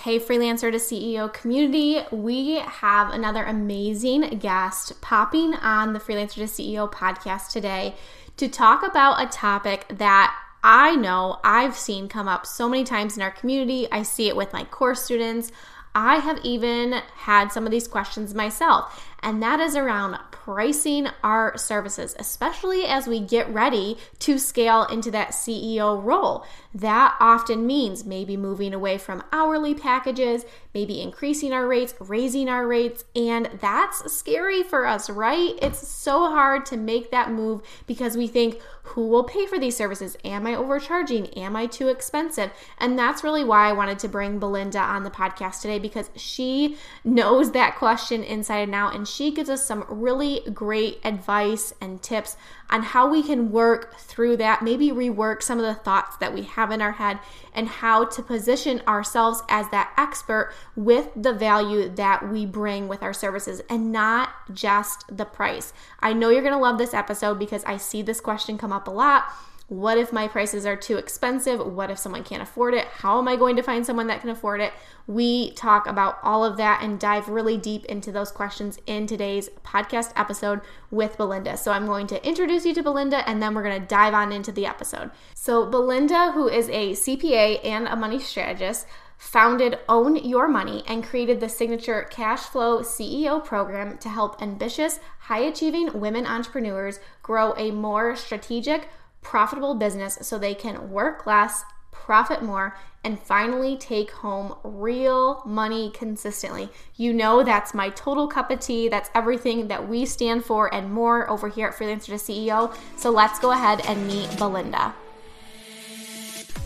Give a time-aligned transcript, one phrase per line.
[0.00, 2.02] Hey, Freelancer to CEO community.
[2.12, 7.94] We have another amazing guest popping on the Freelancer to CEO podcast today
[8.36, 13.16] to talk about a topic that I know I've seen come up so many times
[13.16, 13.88] in our community.
[13.90, 15.50] I see it with my course students.
[15.94, 21.58] I have even had some of these questions myself, and that is around pricing our
[21.58, 26.46] services, especially as we get ready to scale into that CEO role.
[26.72, 32.68] That often means maybe moving away from hourly packages, maybe increasing our rates, raising our
[32.68, 35.58] rates, and that's scary for us, right?
[35.60, 39.76] It's so hard to make that move because we think, who will pay for these
[39.76, 40.16] services?
[40.24, 41.26] Am I overcharging?
[41.34, 42.50] Am I too expensive?
[42.78, 46.76] And that's really why I wanted to bring Belinda on the podcast today because she
[47.04, 52.02] knows that question inside and out and she gives us some really great advice and
[52.02, 52.36] tips
[52.70, 56.42] on how we can work through that, maybe rework some of the thoughts that we
[56.42, 57.18] have in our head,
[57.54, 63.02] and how to position ourselves as that expert with the value that we bring with
[63.02, 65.72] our services and not just the price.
[66.00, 68.90] I know you're gonna love this episode because I see this question come up a
[68.90, 69.32] lot.
[69.68, 71.58] What if my prices are too expensive?
[71.58, 72.86] What if someone can't afford it?
[72.86, 74.72] How am I going to find someone that can afford it?
[75.08, 79.48] We talk about all of that and dive really deep into those questions in today's
[79.64, 80.60] podcast episode
[80.92, 81.56] with Belinda.
[81.56, 84.30] So I'm going to introduce you to Belinda and then we're going to dive on
[84.30, 85.10] into the episode.
[85.34, 88.86] So, Belinda, who is a CPA and a money strategist,
[89.18, 95.00] founded Own Your Money and created the signature Cash Flow CEO program to help ambitious,
[95.26, 98.88] high achieving women entrepreneurs grow a more strategic,
[99.22, 105.90] profitable business so they can work less, profit more, and finally take home real money
[105.90, 106.68] consistently.
[106.94, 108.88] You know, that's my total cup of tea.
[108.88, 112.76] That's everything that we stand for and more over here at Freelancer to CEO.
[112.96, 114.94] So let's go ahead and meet Belinda.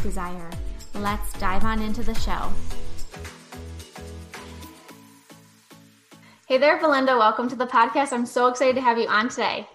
[0.00, 0.50] desire.
[0.94, 2.52] Let's dive on into the show.
[6.46, 7.16] Hey there, Belinda.
[7.16, 8.12] Welcome to the podcast.
[8.12, 9.66] I'm so excited to have you on today.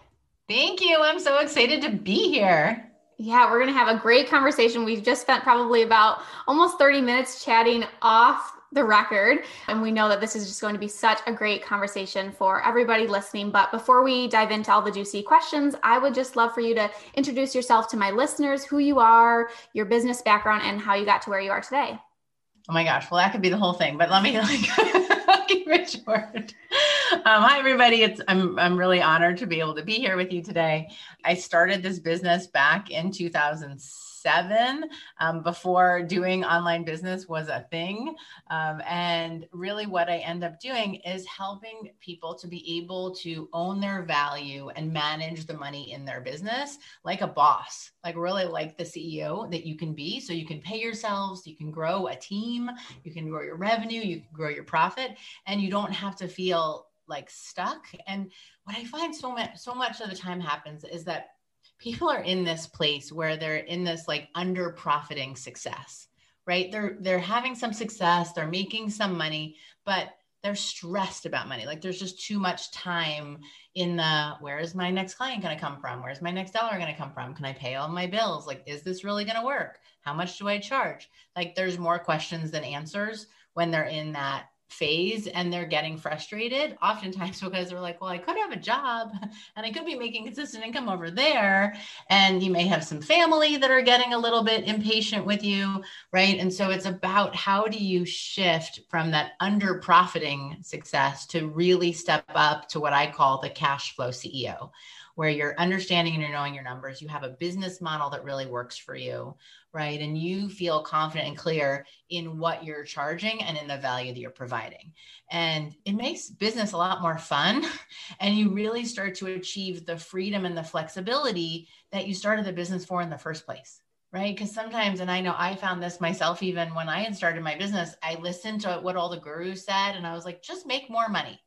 [0.49, 0.97] Thank you.
[1.01, 2.89] I'm so excited to be here.
[3.17, 4.83] Yeah, we're going to have a great conversation.
[4.83, 9.43] We've just spent probably about almost 30 minutes chatting off the record.
[9.67, 12.65] And we know that this is just going to be such a great conversation for
[12.65, 13.51] everybody listening.
[13.51, 16.75] But before we dive into all the juicy questions, I would just love for you
[16.75, 21.05] to introduce yourself to my listeners, who you are, your business background, and how you
[21.05, 21.97] got to where you are today.
[22.69, 23.11] Oh my gosh.
[23.11, 26.53] Well, that could be the whole thing, but let me like keep it short.
[27.11, 28.03] Um, hi, everybody.
[28.03, 30.89] It's I'm I'm really honored to be able to be here with you today.
[31.25, 34.85] I started this business back in 2006 seven
[35.19, 38.15] um, before doing online business was a thing.
[38.49, 43.49] Um, and really, what I end up doing is helping people to be able to
[43.53, 48.45] own their value and manage the money in their business like a boss, like really
[48.45, 50.19] like the CEO that you can be.
[50.19, 52.71] So you can pay yourselves, you can grow a team,
[53.03, 55.11] you can grow your revenue, you can grow your profit,
[55.45, 57.85] and you don't have to feel like stuck.
[58.07, 58.31] And
[58.63, 61.32] what I find so much so much of the time happens is that
[61.83, 66.07] people are in this place where they're in this like under profiting success
[66.45, 66.71] right?
[66.71, 70.09] They're they're having some success they're making some money but
[70.43, 71.65] they're stressed about money.
[71.65, 73.39] Like there's just too much time
[73.75, 76.03] in the where is my next client going to come from?
[76.03, 77.33] Where's my next dollar going to come from?
[77.33, 78.45] Can i pay all my bills?
[78.45, 79.79] Like is this really going to work?
[80.01, 81.09] How much do i charge?
[81.35, 86.75] Like there's more questions than answers when they're in that phase and they're getting frustrated
[86.81, 89.11] oftentimes because they're like well i could have a job
[89.55, 91.75] and i could be making consistent income over there
[92.09, 95.83] and you may have some family that are getting a little bit impatient with you
[96.11, 96.37] right?
[96.39, 101.91] And so it's about how do you shift from that under profiting success to really
[101.91, 104.69] step up to what i call the cash flow ceo
[105.15, 108.45] where you're understanding and you're knowing your numbers you have a business model that really
[108.45, 109.35] works for you
[109.73, 109.99] right?
[109.99, 114.19] And you feel confident and clear in what you're charging and in the value that
[114.19, 114.93] you're providing.
[115.31, 117.65] And it makes business a lot more fun.
[118.19, 122.53] And you really start to achieve the freedom and the flexibility that you started the
[122.53, 123.81] business for in the first place.
[124.11, 124.35] Right.
[124.35, 127.57] Because sometimes, and I know I found this myself, even when I had started my
[127.57, 130.89] business, I listened to what all the gurus said and I was like, just make
[130.89, 131.39] more money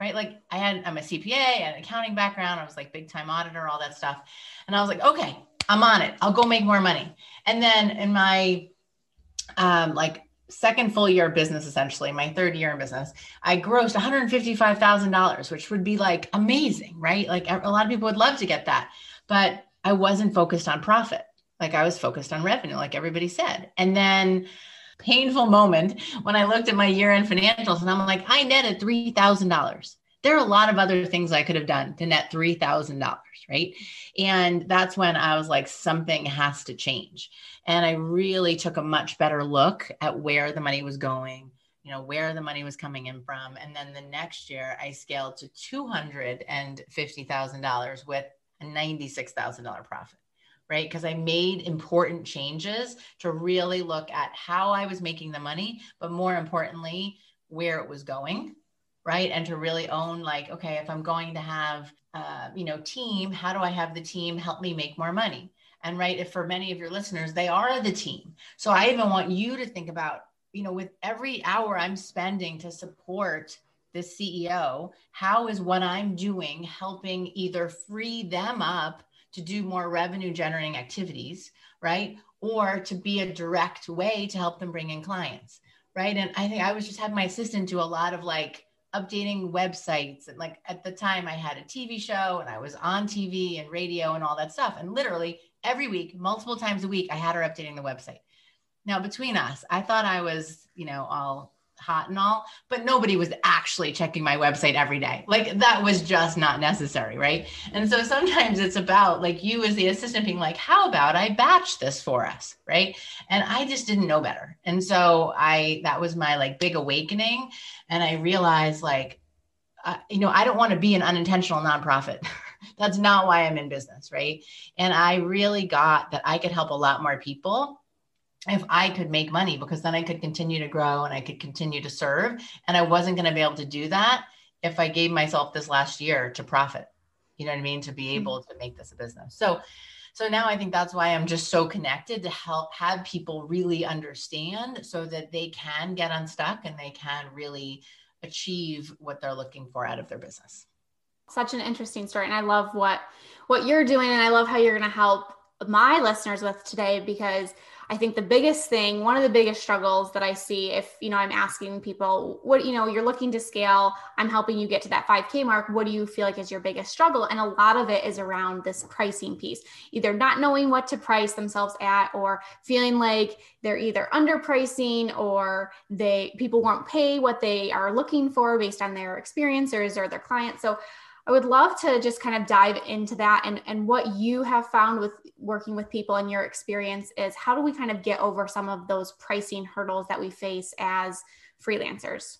[0.00, 0.14] right?
[0.14, 2.58] Like I had, I'm a CPA and accounting background.
[2.58, 4.18] I was like big time auditor, all that stuff.
[4.66, 5.36] And I was like, okay,
[5.68, 6.14] I'm on it.
[6.20, 7.14] I'll go make more money.
[7.46, 8.68] And then in my
[9.56, 13.12] um, like second full year of business, essentially my third year in business,
[13.42, 17.28] I grossed $155,000, which would be like amazing, right?
[17.28, 18.90] Like a lot of people would love to get that,
[19.28, 21.22] but I wasn't focused on profit.
[21.60, 23.70] Like I was focused on revenue, like everybody said.
[23.76, 24.46] And then
[25.00, 28.80] painful moment when I looked at my year end financials and I'm like, I netted
[28.80, 33.18] $3,000 there are a lot of other things I could have done to net $3,000,
[33.48, 33.74] right?
[34.18, 37.30] And that's when I was like, something has to change.
[37.66, 41.50] And I really took a much better look at where the money was going,
[41.82, 43.56] you know, where the money was coming in from.
[43.56, 48.26] And then the next year, I scaled to $250,000 with
[48.60, 50.19] a $96,000 profit
[50.70, 50.88] right?
[50.88, 55.80] Because I made important changes to really look at how I was making the money,
[55.98, 57.18] but more importantly,
[57.48, 58.54] where it was going
[59.04, 59.30] right?
[59.30, 63.30] And to really own like okay if i'm going to have uh, you know team
[63.30, 65.50] how do i have the team help me make more money?
[65.82, 68.34] And right if for many of your listeners they are the team.
[68.56, 72.58] So i even want you to think about you know with every hour i'm spending
[72.58, 73.58] to support
[73.92, 79.02] the ceo how is what i'm doing helping either free them up
[79.32, 81.50] to do more revenue generating activities
[81.82, 82.18] right?
[82.42, 85.60] Or to be a direct way to help them bring in clients
[85.96, 86.16] right?
[86.16, 89.52] And i think i was just having my assistant do a lot of like updating
[89.52, 90.28] websites.
[90.28, 93.60] And like at the time I had a TV show and I was on TV
[93.60, 94.76] and radio and all that stuff.
[94.78, 98.20] And literally every week multiple times a week I had her updating the website.
[98.84, 103.16] Now between us I thought I was, you know, all hot and all, but nobody
[103.16, 105.24] was actually checking my website every day.
[105.26, 107.48] Like that was just not necessary, right?
[107.72, 111.30] And so sometimes it's about like you as the assistant being like, how about I
[111.30, 112.96] batch this for us, right?
[113.28, 114.56] And I just didn't know better.
[114.64, 117.50] And so I that was my like big awakening
[117.88, 119.20] and I realized like
[119.84, 122.22] uh, you know, I don't want to be an unintentional nonprofit.
[122.78, 124.44] That's not why I'm in business, right?
[124.76, 127.79] And I really got that I could help a lot more people
[128.48, 131.40] if I could make money because then I could continue to grow and I could
[131.40, 132.40] continue to serve.
[132.66, 134.24] And I wasn't going to be able to do that
[134.62, 136.86] if I gave myself this last year to profit.
[137.36, 137.80] You know what I mean?
[137.82, 138.20] To be mm-hmm.
[138.22, 139.34] able to make this a business.
[139.36, 139.60] So,
[140.12, 143.84] so now I think that's why I'm just so connected to help have people really
[143.84, 147.82] understand so that they can get unstuck and they can really
[148.22, 150.66] achieve what they're looking for out of their business.
[151.28, 152.24] Such an interesting story.
[152.24, 153.00] And I love what
[153.46, 155.32] what you're doing and I love how you're going to help
[155.66, 157.54] my listeners with today because
[157.90, 161.10] I think the biggest thing, one of the biggest struggles that I see if, you
[161.10, 164.80] know, I'm asking people, what, you know, you're looking to scale, I'm helping you get
[164.82, 165.68] to that 5K mark.
[165.70, 167.24] What do you feel like is your biggest struggle?
[167.24, 170.96] And a lot of it is around this pricing piece, either not knowing what to
[170.96, 177.40] price themselves at or feeling like they're either underpricing or they, people won't pay what
[177.40, 180.62] they are looking for based on their experiences or their clients.
[180.62, 180.78] So
[181.30, 184.66] I would love to just kind of dive into that and, and what you have
[184.66, 188.18] found with working with people and your experience is how do we kind of get
[188.18, 191.22] over some of those pricing hurdles that we face as
[191.64, 192.38] freelancers?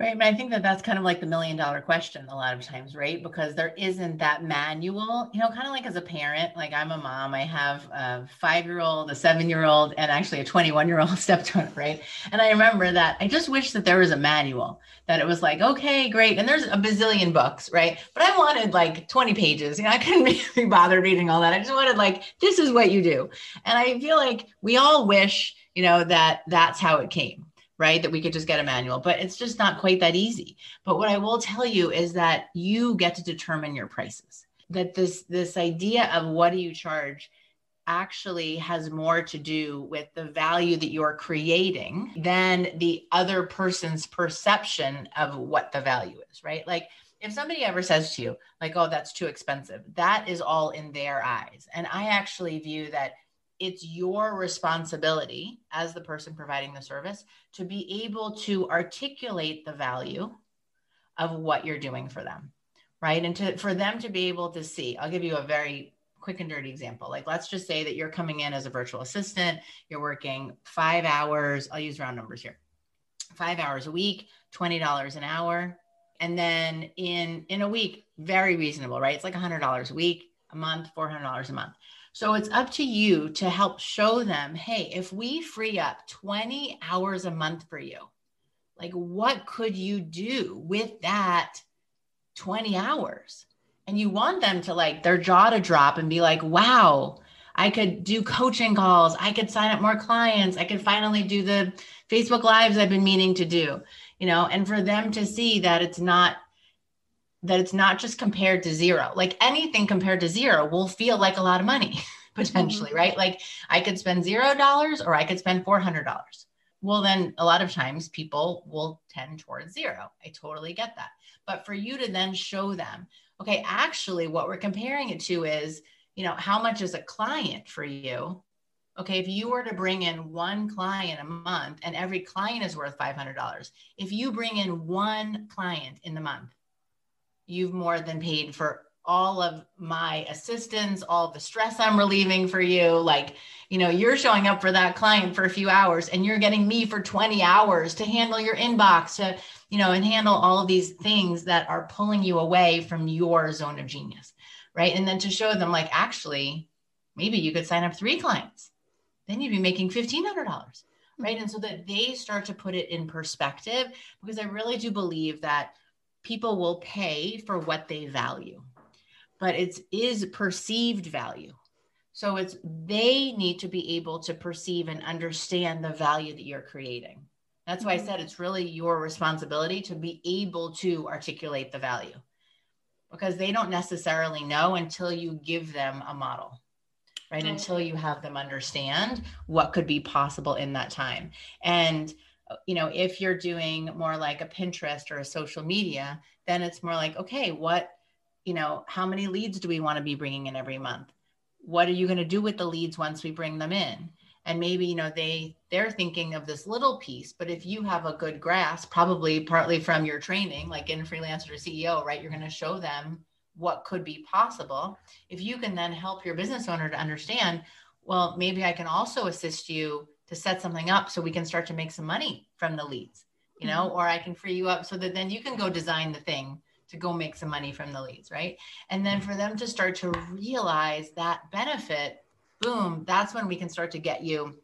[0.00, 0.16] Right.
[0.16, 2.62] But I think that that's kind of like the million dollar question a lot of
[2.62, 3.20] times, right?
[3.20, 6.92] Because there isn't that manual, you know, kind of like as a parent, like I'm
[6.92, 10.44] a mom, I have a five year old, a seven year old, and actually a
[10.44, 12.00] 21 year old stepdaughter, right?
[12.30, 15.42] And I remember that I just wish that there was a manual that it was
[15.42, 16.38] like, okay, great.
[16.38, 17.98] And there's a bazillion books, right?
[18.14, 19.78] But I wanted like 20 pages.
[19.78, 21.54] You know, I couldn't be bothered reading all that.
[21.54, 23.30] I just wanted like, this is what you do.
[23.64, 27.47] And I feel like we all wish, you know, that that's how it came
[27.78, 28.02] right?
[28.02, 30.56] That we could just get a manual, but it's just not quite that easy.
[30.84, 34.46] But what I will tell you is that you get to determine your prices.
[34.70, 37.30] That this this idea of what do you charge
[37.86, 44.06] actually has more to do with the value that you're creating than the other person's
[44.06, 46.66] perception of what the value is, right?
[46.66, 46.88] Like
[47.20, 50.92] if somebody ever says to you like oh that's too expensive, that is all in
[50.92, 51.66] their eyes.
[51.74, 53.12] And I actually view that
[53.60, 59.72] it's your responsibility as the person providing the service to be able to articulate the
[59.72, 60.30] value
[61.16, 62.52] of what you're doing for them
[63.00, 63.24] right?
[63.24, 66.40] And to for them to be able to see i'll give you a very quick
[66.40, 67.08] and dirty example.
[67.08, 71.04] Like let's just say that you're coming in as a virtual assistant you're working five
[71.04, 72.58] hours i'll use round numbers here
[73.34, 75.78] five hours a week $20 an hour.
[76.20, 79.14] And then in in a week very reasonable right?
[79.14, 81.74] It's like $100 a week a month $400 a month
[82.12, 86.78] so it's up to you to help show them hey if we free up 20
[86.82, 87.98] hours a month for you
[88.78, 91.60] like what could you do with that
[92.36, 93.46] 20 hours?
[93.86, 97.18] And you want them to like their jaw to drop and be like wow
[97.54, 99.16] i could do coaching calls.
[99.18, 100.56] I could sign up more clients.
[100.56, 101.72] I could finally do the
[102.08, 103.82] facebook lives i've been meaning to do
[104.18, 104.46] you know?
[104.46, 106.36] And for them to see that it's not
[107.42, 109.12] that it's not just compared to zero.
[109.14, 112.00] Like anything compared to zero will feel like a lot of money
[112.34, 112.96] potentially mm-hmm.
[112.96, 113.16] right?
[113.16, 116.46] Like i could spend zero dollars or i could spend four hundred dollars.
[116.80, 120.10] Well then a lot of times people will tend towards zero.
[120.24, 121.10] I totally get that.
[121.46, 123.06] But for you to then show them
[123.40, 125.82] okay actually what we're comparing it to is
[126.16, 128.42] you know how much is a client for you?
[128.98, 132.76] Okay if you were to bring in one client a month and every client is
[132.76, 136.52] worth $500 if you bring in one client in the month
[137.48, 142.60] you've more than paid for all of my assistance, all the stress I'm relieving for
[142.60, 142.90] you.
[142.90, 143.36] Like,
[143.70, 146.68] you know, you're showing up for that client for a few hours and you're getting
[146.68, 149.38] me for 20 hours to handle your inbox, to,
[149.70, 153.50] you know, and handle all of these things that are pulling you away from your
[153.50, 154.34] zone of genius.
[154.74, 154.94] Right.
[154.94, 156.68] And then to show them, like, actually,
[157.16, 158.70] maybe you could sign up three clients,
[159.26, 160.82] then you'd be making $1,500.
[161.18, 161.38] Right.
[161.40, 163.88] And so that they start to put it in perspective,
[164.20, 165.70] because I really do believe that
[166.22, 168.62] people will pay for what they value
[169.38, 171.52] but it is is perceived value.
[172.12, 176.62] So it's they need to be able to perceive and understand the value that you're
[176.62, 177.22] creating.
[177.66, 178.06] That's why I mm-hmm.
[178.06, 182.16] said it's really your responsibility to be able to articulate the value
[183.10, 186.60] because they don't necessarily know until you give them a model,
[187.30, 187.44] right?
[187.44, 191.30] Until you have them understand what could be possible in that time.
[191.62, 192.12] And,
[192.66, 196.82] you know, if you're doing more like a Pinterest or a social media, then it's
[196.82, 197.90] more like, okay, what
[198.44, 201.12] you know, how many leads do we want to be bringing in every month?
[201.60, 204.08] What are you going to do with the leads once we bring them in?
[204.46, 208.06] And maybe, you know, they they're thinking of this little piece, but if you have
[208.06, 212.22] a good grasp, probably partly from your training, like in freelancer CEO, right?
[212.22, 213.22] You're going to show them
[213.58, 214.98] what could be possible.
[215.28, 217.62] If you can then help your business owner to understand,
[218.02, 221.66] well, maybe I can also assist you to set something up so we can start
[221.66, 223.24] to make some money from the leads,
[223.58, 223.96] you know, mm-hmm.
[223.96, 226.60] or I can free you up so that then you can go design the thing
[226.88, 228.56] to go make some money from the leads, right?
[228.90, 232.24] And then for them to start to realize that benefit,
[232.60, 234.58] boom, that's when we can start to get you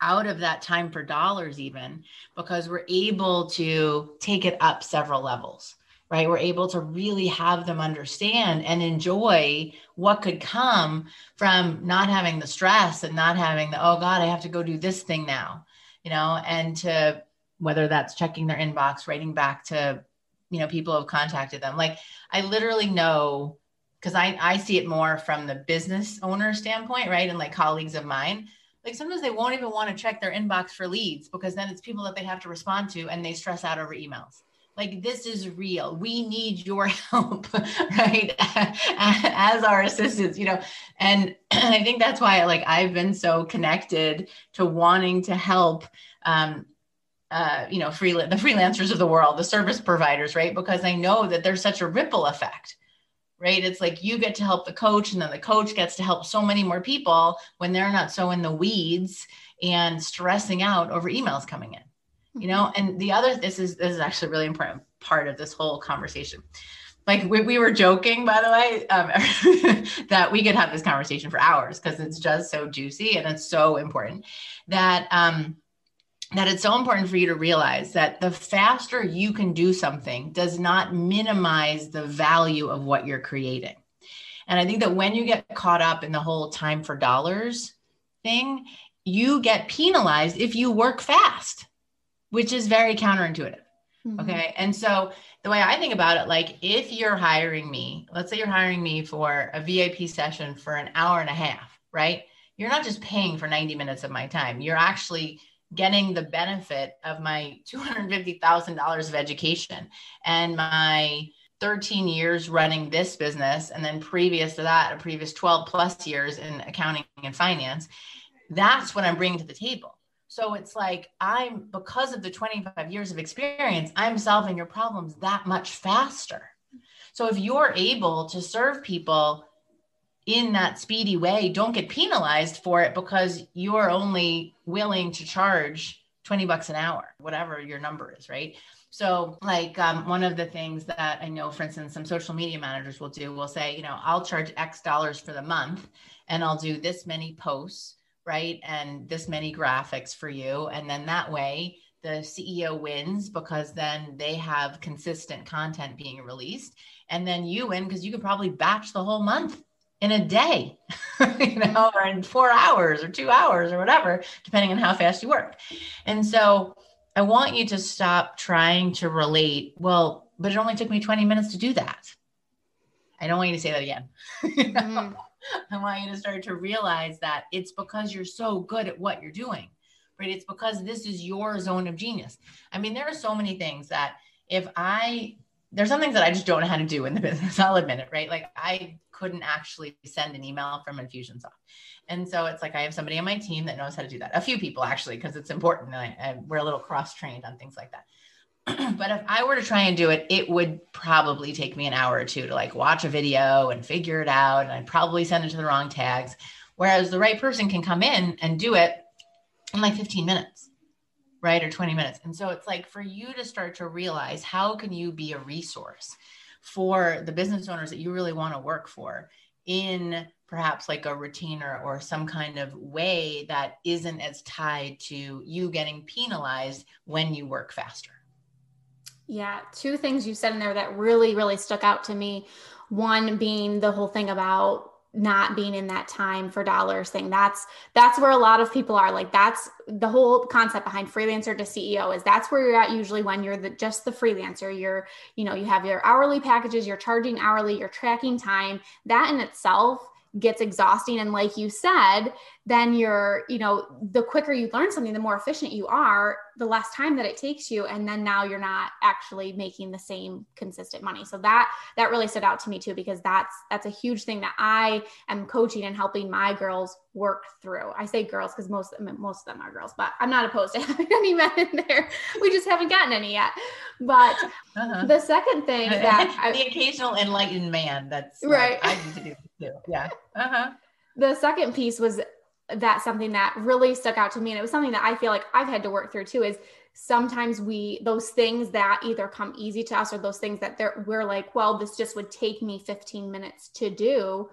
[0.00, 2.04] out of that time for dollars, even
[2.36, 5.76] because we're able to take it up several levels
[6.10, 6.28] right?
[6.28, 12.38] We're able to really have them understand and enjoy what could come from not having
[12.38, 15.26] the stress and not having the, oh God, I have to go do this thing
[15.26, 15.66] now,
[16.02, 17.22] you know, and to
[17.58, 20.04] whether that's checking their inbox, writing back to
[20.50, 21.76] you know people who have contacted them.
[21.76, 21.98] Like
[22.30, 23.58] i literally know
[24.00, 27.28] because I, I see it more from the business owner standpoint right?
[27.28, 28.48] And like colleagues of mine.
[28.84, 31.80] Like sometimes they won't even want to check their inbox for leads because then it's
[31.80, 34.42] people that they have to respond to and they stress out over emails
[34.78, 40.60] like this is real we need your help right as our assistants you know
[41.00, 45.84] and, and i think that's why like i've been so connected to wanting to help
[46.24, 46.66] um,
[47.30, 50.54] uh, you know, free the freelancers of the world, the service providers, right?
[50.54, 52.76] Because I know that there's such a ripple effect,
[53.38, 53.62] right?
[53.62, 56.24] It's like you get to help the coach, and then the coach gets to help
[56.24, 59.26] so many more people when they're not so in the weeds
[59.62, 61.82] and stressing out over emails coming in,
[62.40, 62.72] you know.
[62.76, 65.78] And the other, this is this is actually a really important part of this whole
[65.78, 66.42] conversation.
[67.06, 69.06] Like we, we were joking, by the way, um,
[70.08, 73.46] that we could have this conversation for hours because it's just so juicy and it's
[73.46, 74.26] so important
[74.68, 75.56] that um,
[76.34, 80.32] that it's so important for you to realize that the faster you can do something
[80.32, 83.76] does not minimize the value of what you're creating.
[84.46, 87.74] And I think that when you get caught up in the whole time for dollars
[88.22, 88.66] thing,
[89.04, 91.66] you get penalized if you work fast,
[92.30, 93.60] which is very counterintuitive.
[94.06, 94.20] Mm-hmm.
[94.20, 94.54] Okay.
[94.56, 98.38] And so the way I think about it, like if you're hiring me, let's say
[98.38, 102.22] you're hiring me for a VIP session for an hour and a half, right?
[102.56, 104.60] You're not just paying for 90 minutes of my time.
[104.60, 105.40] You're actually
[105.74, 109.88] getting the benefit of my $250,000 of education
[110.24, 111.28] and my
[111.60, 116.38] 13 years running this business and then previous to that a previous 12 plus years
[116.38, 117.88] in accounting and finance
[118.50, 119.97] that's what i'm bringing to the table
[120.28, 125.14] so it's like i'm because of the 25 years of experience i'm solving your problems
[125.16, 126.50] that much faster.
[127.12, 129.44] So if you're able to serve people
[130.26, 136.04] in that speedy way don't get penalized for it because you're only willing to charge
[136.24, 138.54] 20 bucks an hour whatever your number is right?
[138.90, 142.58] So, like um, one of the things that I know, for instance, some social media
[142.58, 145.88] managers will do will say, you know, I'll charge X dollars for the month
[146.28, 147.96] and I'll do this many posts,
[148.28, 148.60] right?
[148.62, 150.68] And this many graphics for you.
[150.68, 156.74] And then that way, the CEO wins because then they have consistent content being released.
[157.08, 159.60] And then you win because you could probably batch the whole month
[160.02, 160.78] in a day,
[161.40, 165.22] you know, or in four hours or two hours or whatever, depending on how fast
[165.22, 165.56] you work.
[166.06, 166.76] And so,
[167.16, 169.74] I want you to stop trying to relate.
[169.76, 172.14] Well, but it only took me 20 minutes to do that.
[173.20, 174.08] I don't want you to say that again.
[174.44, 175.14] mm-hmm.
[175.70, 179.22] I want you to start to realize that it's because you're so good at what
[179.22, 179.68] you're doing,
[180.18, 180.30] right?
[180.30, 182.38] It's because this is your zone of genius.
[182.72, 184.16] I mean, there are so many things that
[184.48, 185.36] if I,
[185.72, 187.58] there's some things that I just don't know how to do in the business.
[187.58, 188.28] I'll admit it, right?
[188.28, 191.52] Like I couldn't actually send an email from Infusionsoft.
[192.08, 194.18] And so it's like I have somebody on my team that knows how to do
[194.20, 194.30] that.
[194.34, 195.94] A few people actually, because it's important.
[195.94, 198.04] I, I, we're a little cross trained on things like that.
[198.98, 201.94] but if I were to try and do it, it would probably take me an
[201.94, 204.64] hour or two to like watch a video and figure it out.
[204.64, 206.36] And I'd probably send it to the wrong tags.
[206.76, 208.96] Whereas the right person can come in and do it
[209.74, 210.70] in like 15 minutes,
[211.42, 211.62] right?
[211.62, 212.20] Or 20 minutes.
[212.24, 215.38] And so it's like for you to start to realize how can you be a
[215.38, 216.16] resource
[216.60, 219.30] for the business owners that you really want to work for
[219.66, 225.42] in perhaps like a retainer or some kind of way that isn't as tied to
[225.44, 228.17] you getting penalized when you work faster.
[229.28, 232.46] Yeah, two things you said in there that really, really stuck out to me.
[232.88, 237.28] One being the whole thing about not being in that time for dollars thing.
[237.30, 239.12] That's that's where a lot of people are.
[239.12, 243.22] Like that's the whole concept behind freelancer to ceo is that's where you're at usually
[243.22, 244.78] when you're the just the freelancer.
[244.78, 245.06] You're
[245.36, 248.80] you know you have your hourly packages you're charging hourly you're tracking time.
[249.06, 250.06] That in itself
[250.38, 251.18] gets exhausting.
[251.20, 252.32] And like you said
[252.68, 256.66] then you're you know the quicker you learn something the more efficient you are the
[256.66, 257.86] less time that it takes you.
[257.86, 261.24] And then now you're not actually making the same consistent money.
[261.24, 264.40] So that that really stood out to me too because that's that's a huge thing
[264.40, 267.92] that i am coaching and helping my girls work through.
[267.98, 270.80] I say girls because most most of them are girls but i'm not opposed to
[270.82, 272.10] having any men in there.
[272.40, 273.52] We just haven't gotten any yet
[274.00, 274.36] but
[274.76, 275.06] uh-huh.
[275.06, 278.82] the second thing that the I, occasional enlightened man that's right.
[278.82, 279.72] like, i need to do too.
[279.88, 280.08] Yeah.
[280.36, 280.70] Uh-huh.
[281.16, 282.20] The second piece was
[282.72, 285.32] that something that really stuck out to me and it was something that i feel
[285.32, 286.58] like i've had to work through too is
[287.00, 291.24] sometimes we those things that either come easy to us or those things that we're
[291.24, 294.50] like well this just would take me 15 minutes to do.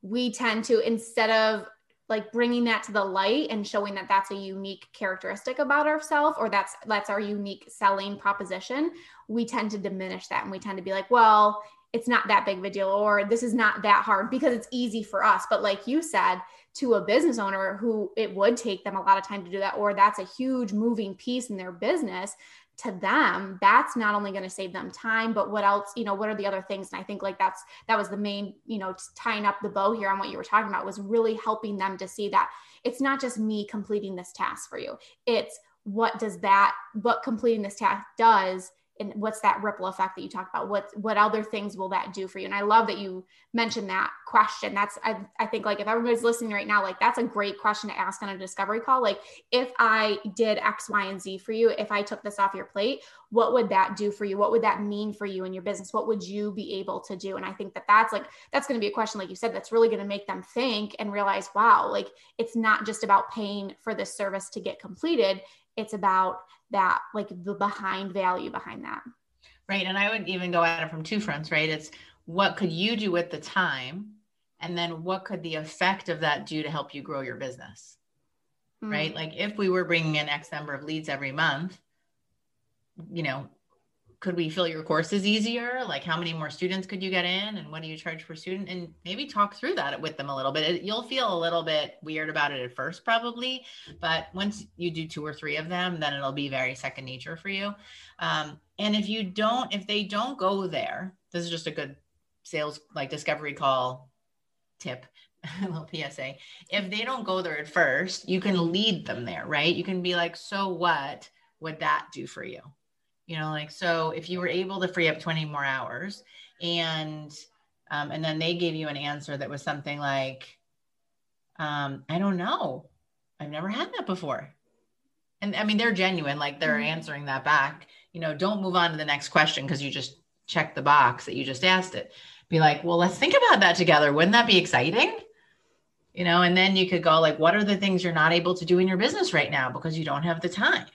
[0.00, 1.66] We tend to instead of
[2.08, 6.36] like bringing that to the light and showing that that's a unique characteristic about ourselves
[6.38, 8.90] or that's that's our unique selling proposition
[9.28, 11.62] we tend to diminish that and we tend to be like well
[11.92, 14.68] it's not that big of a deal or this is not that hard because it's
[14.70, 15.44] easy for us.
[15.50, 16.40] But like you said
[16.74, 19.58] to a business owner who it would take them a lot of time to do
[19.58, 22.34] that, or that's a huge moving piece in their business,
[22.78, 26.14] to them, that's not only going to save them time, but what else, you know,
[26.14, 26.90] what are the other things?
[26.92, 29.92] And I think like that's, that was the main, you know, tying up the bow
[29.92, 32.50] here on what you were talking about was really helping them to see that
[32.84, 34.96] it's not just me completing this task for you.
[35.26, 40.22] It's what does that, what completing this task does and what's that ripple effect that
[40.22, 40.68] you talk about?
[40.68, 42.44] What what other things will that do for you?
[42.44, 44.74] And i love that you mentioned that question.
[44.74, 47.90] That's I, I think like if everybody's listening right now like that's a great question
[47.90, 49.02] to ask on a discovery call.
[49.02, 52.54] Like if i did x y and z for you if i took this off
[52.54, 53.00] your plate
[53.30, 54.36] what would that do for you?
[54.36, 55.94] What would that mean for you and your business?
[55.94, 57.36] What would you be able to do?
[57.36, 59.54] And i think that that's like that's going to be a question like you said
[59.54, 63.32] that's really going to make them think and realize wow like it's not just about
[63.32, 65.40] paying for this service to get completed.
[65.76, 66.40] It's about
[66.72, 69.02] that like the behind value behind that.
[69.68, 71.68] Right and i would even go at it from two fronts right?
[71.68, 71.90] It's
[72.24, 74.10] what could you do at the time
[74.60, 77.96] and then what could the effect of that do to help you grow your business?
[78.82, 78.90] Mm.
[78.90, 81.78] right like if we were bringing in x number of leads every month
[83.12, 83.48] you know
[84.22, 85.82] could we fill your courses easier?
[85.84, 88.36] Like how many more students could you get in and what do you charge per
[88.36, 88.68] student?
[88.68, 90.82] And maybe talk through that with them a little bit.
[90.82, 93.64] You'll feel a little bit weird about it at first probably
[94.00, 97.36] but once you do two or three of them then it'll be very second nature
[97.36, 97.74] for you.
[98.20, 101.96] Um, and if you don't if they don't go there this is just a good
[102.44, 104.08] sales like discovery call
[104.78, 105.04] tip
[105.62, 106.36] a little psa
[106.70, 109.74] if they don't go there at first you can lead them there right?
[109.74, 112.60] You can be like so what would that do for you
[113.26, 116.22] You know, like, so if you were able to free up 20 more hours
[116.60, 117.32] and,
[117.90, 120.58] um, and then they gave you an answer that was something like,
[121.58, 122.86] um, I don't know.
[123.38, 124.52] I've never had that before.
[125.40, 126.84] And I mean, they're genuine, like they're mm-hmm.
[126.84, 127.88] answering that back.
[128.12, 131.24] You know, don't move on to the next question because you just checked the box
[131.26, 132.12] that you just asked it.
[132.48, 134.12] Be like, well, let's think about that together.
[134.12, 135.16] Wouldn't that be exciting?
[136.14, 138.54] You know, and then you could go like, what are the things you're not able
[138.54, 140.86] to do in your business right now because you don't have the time?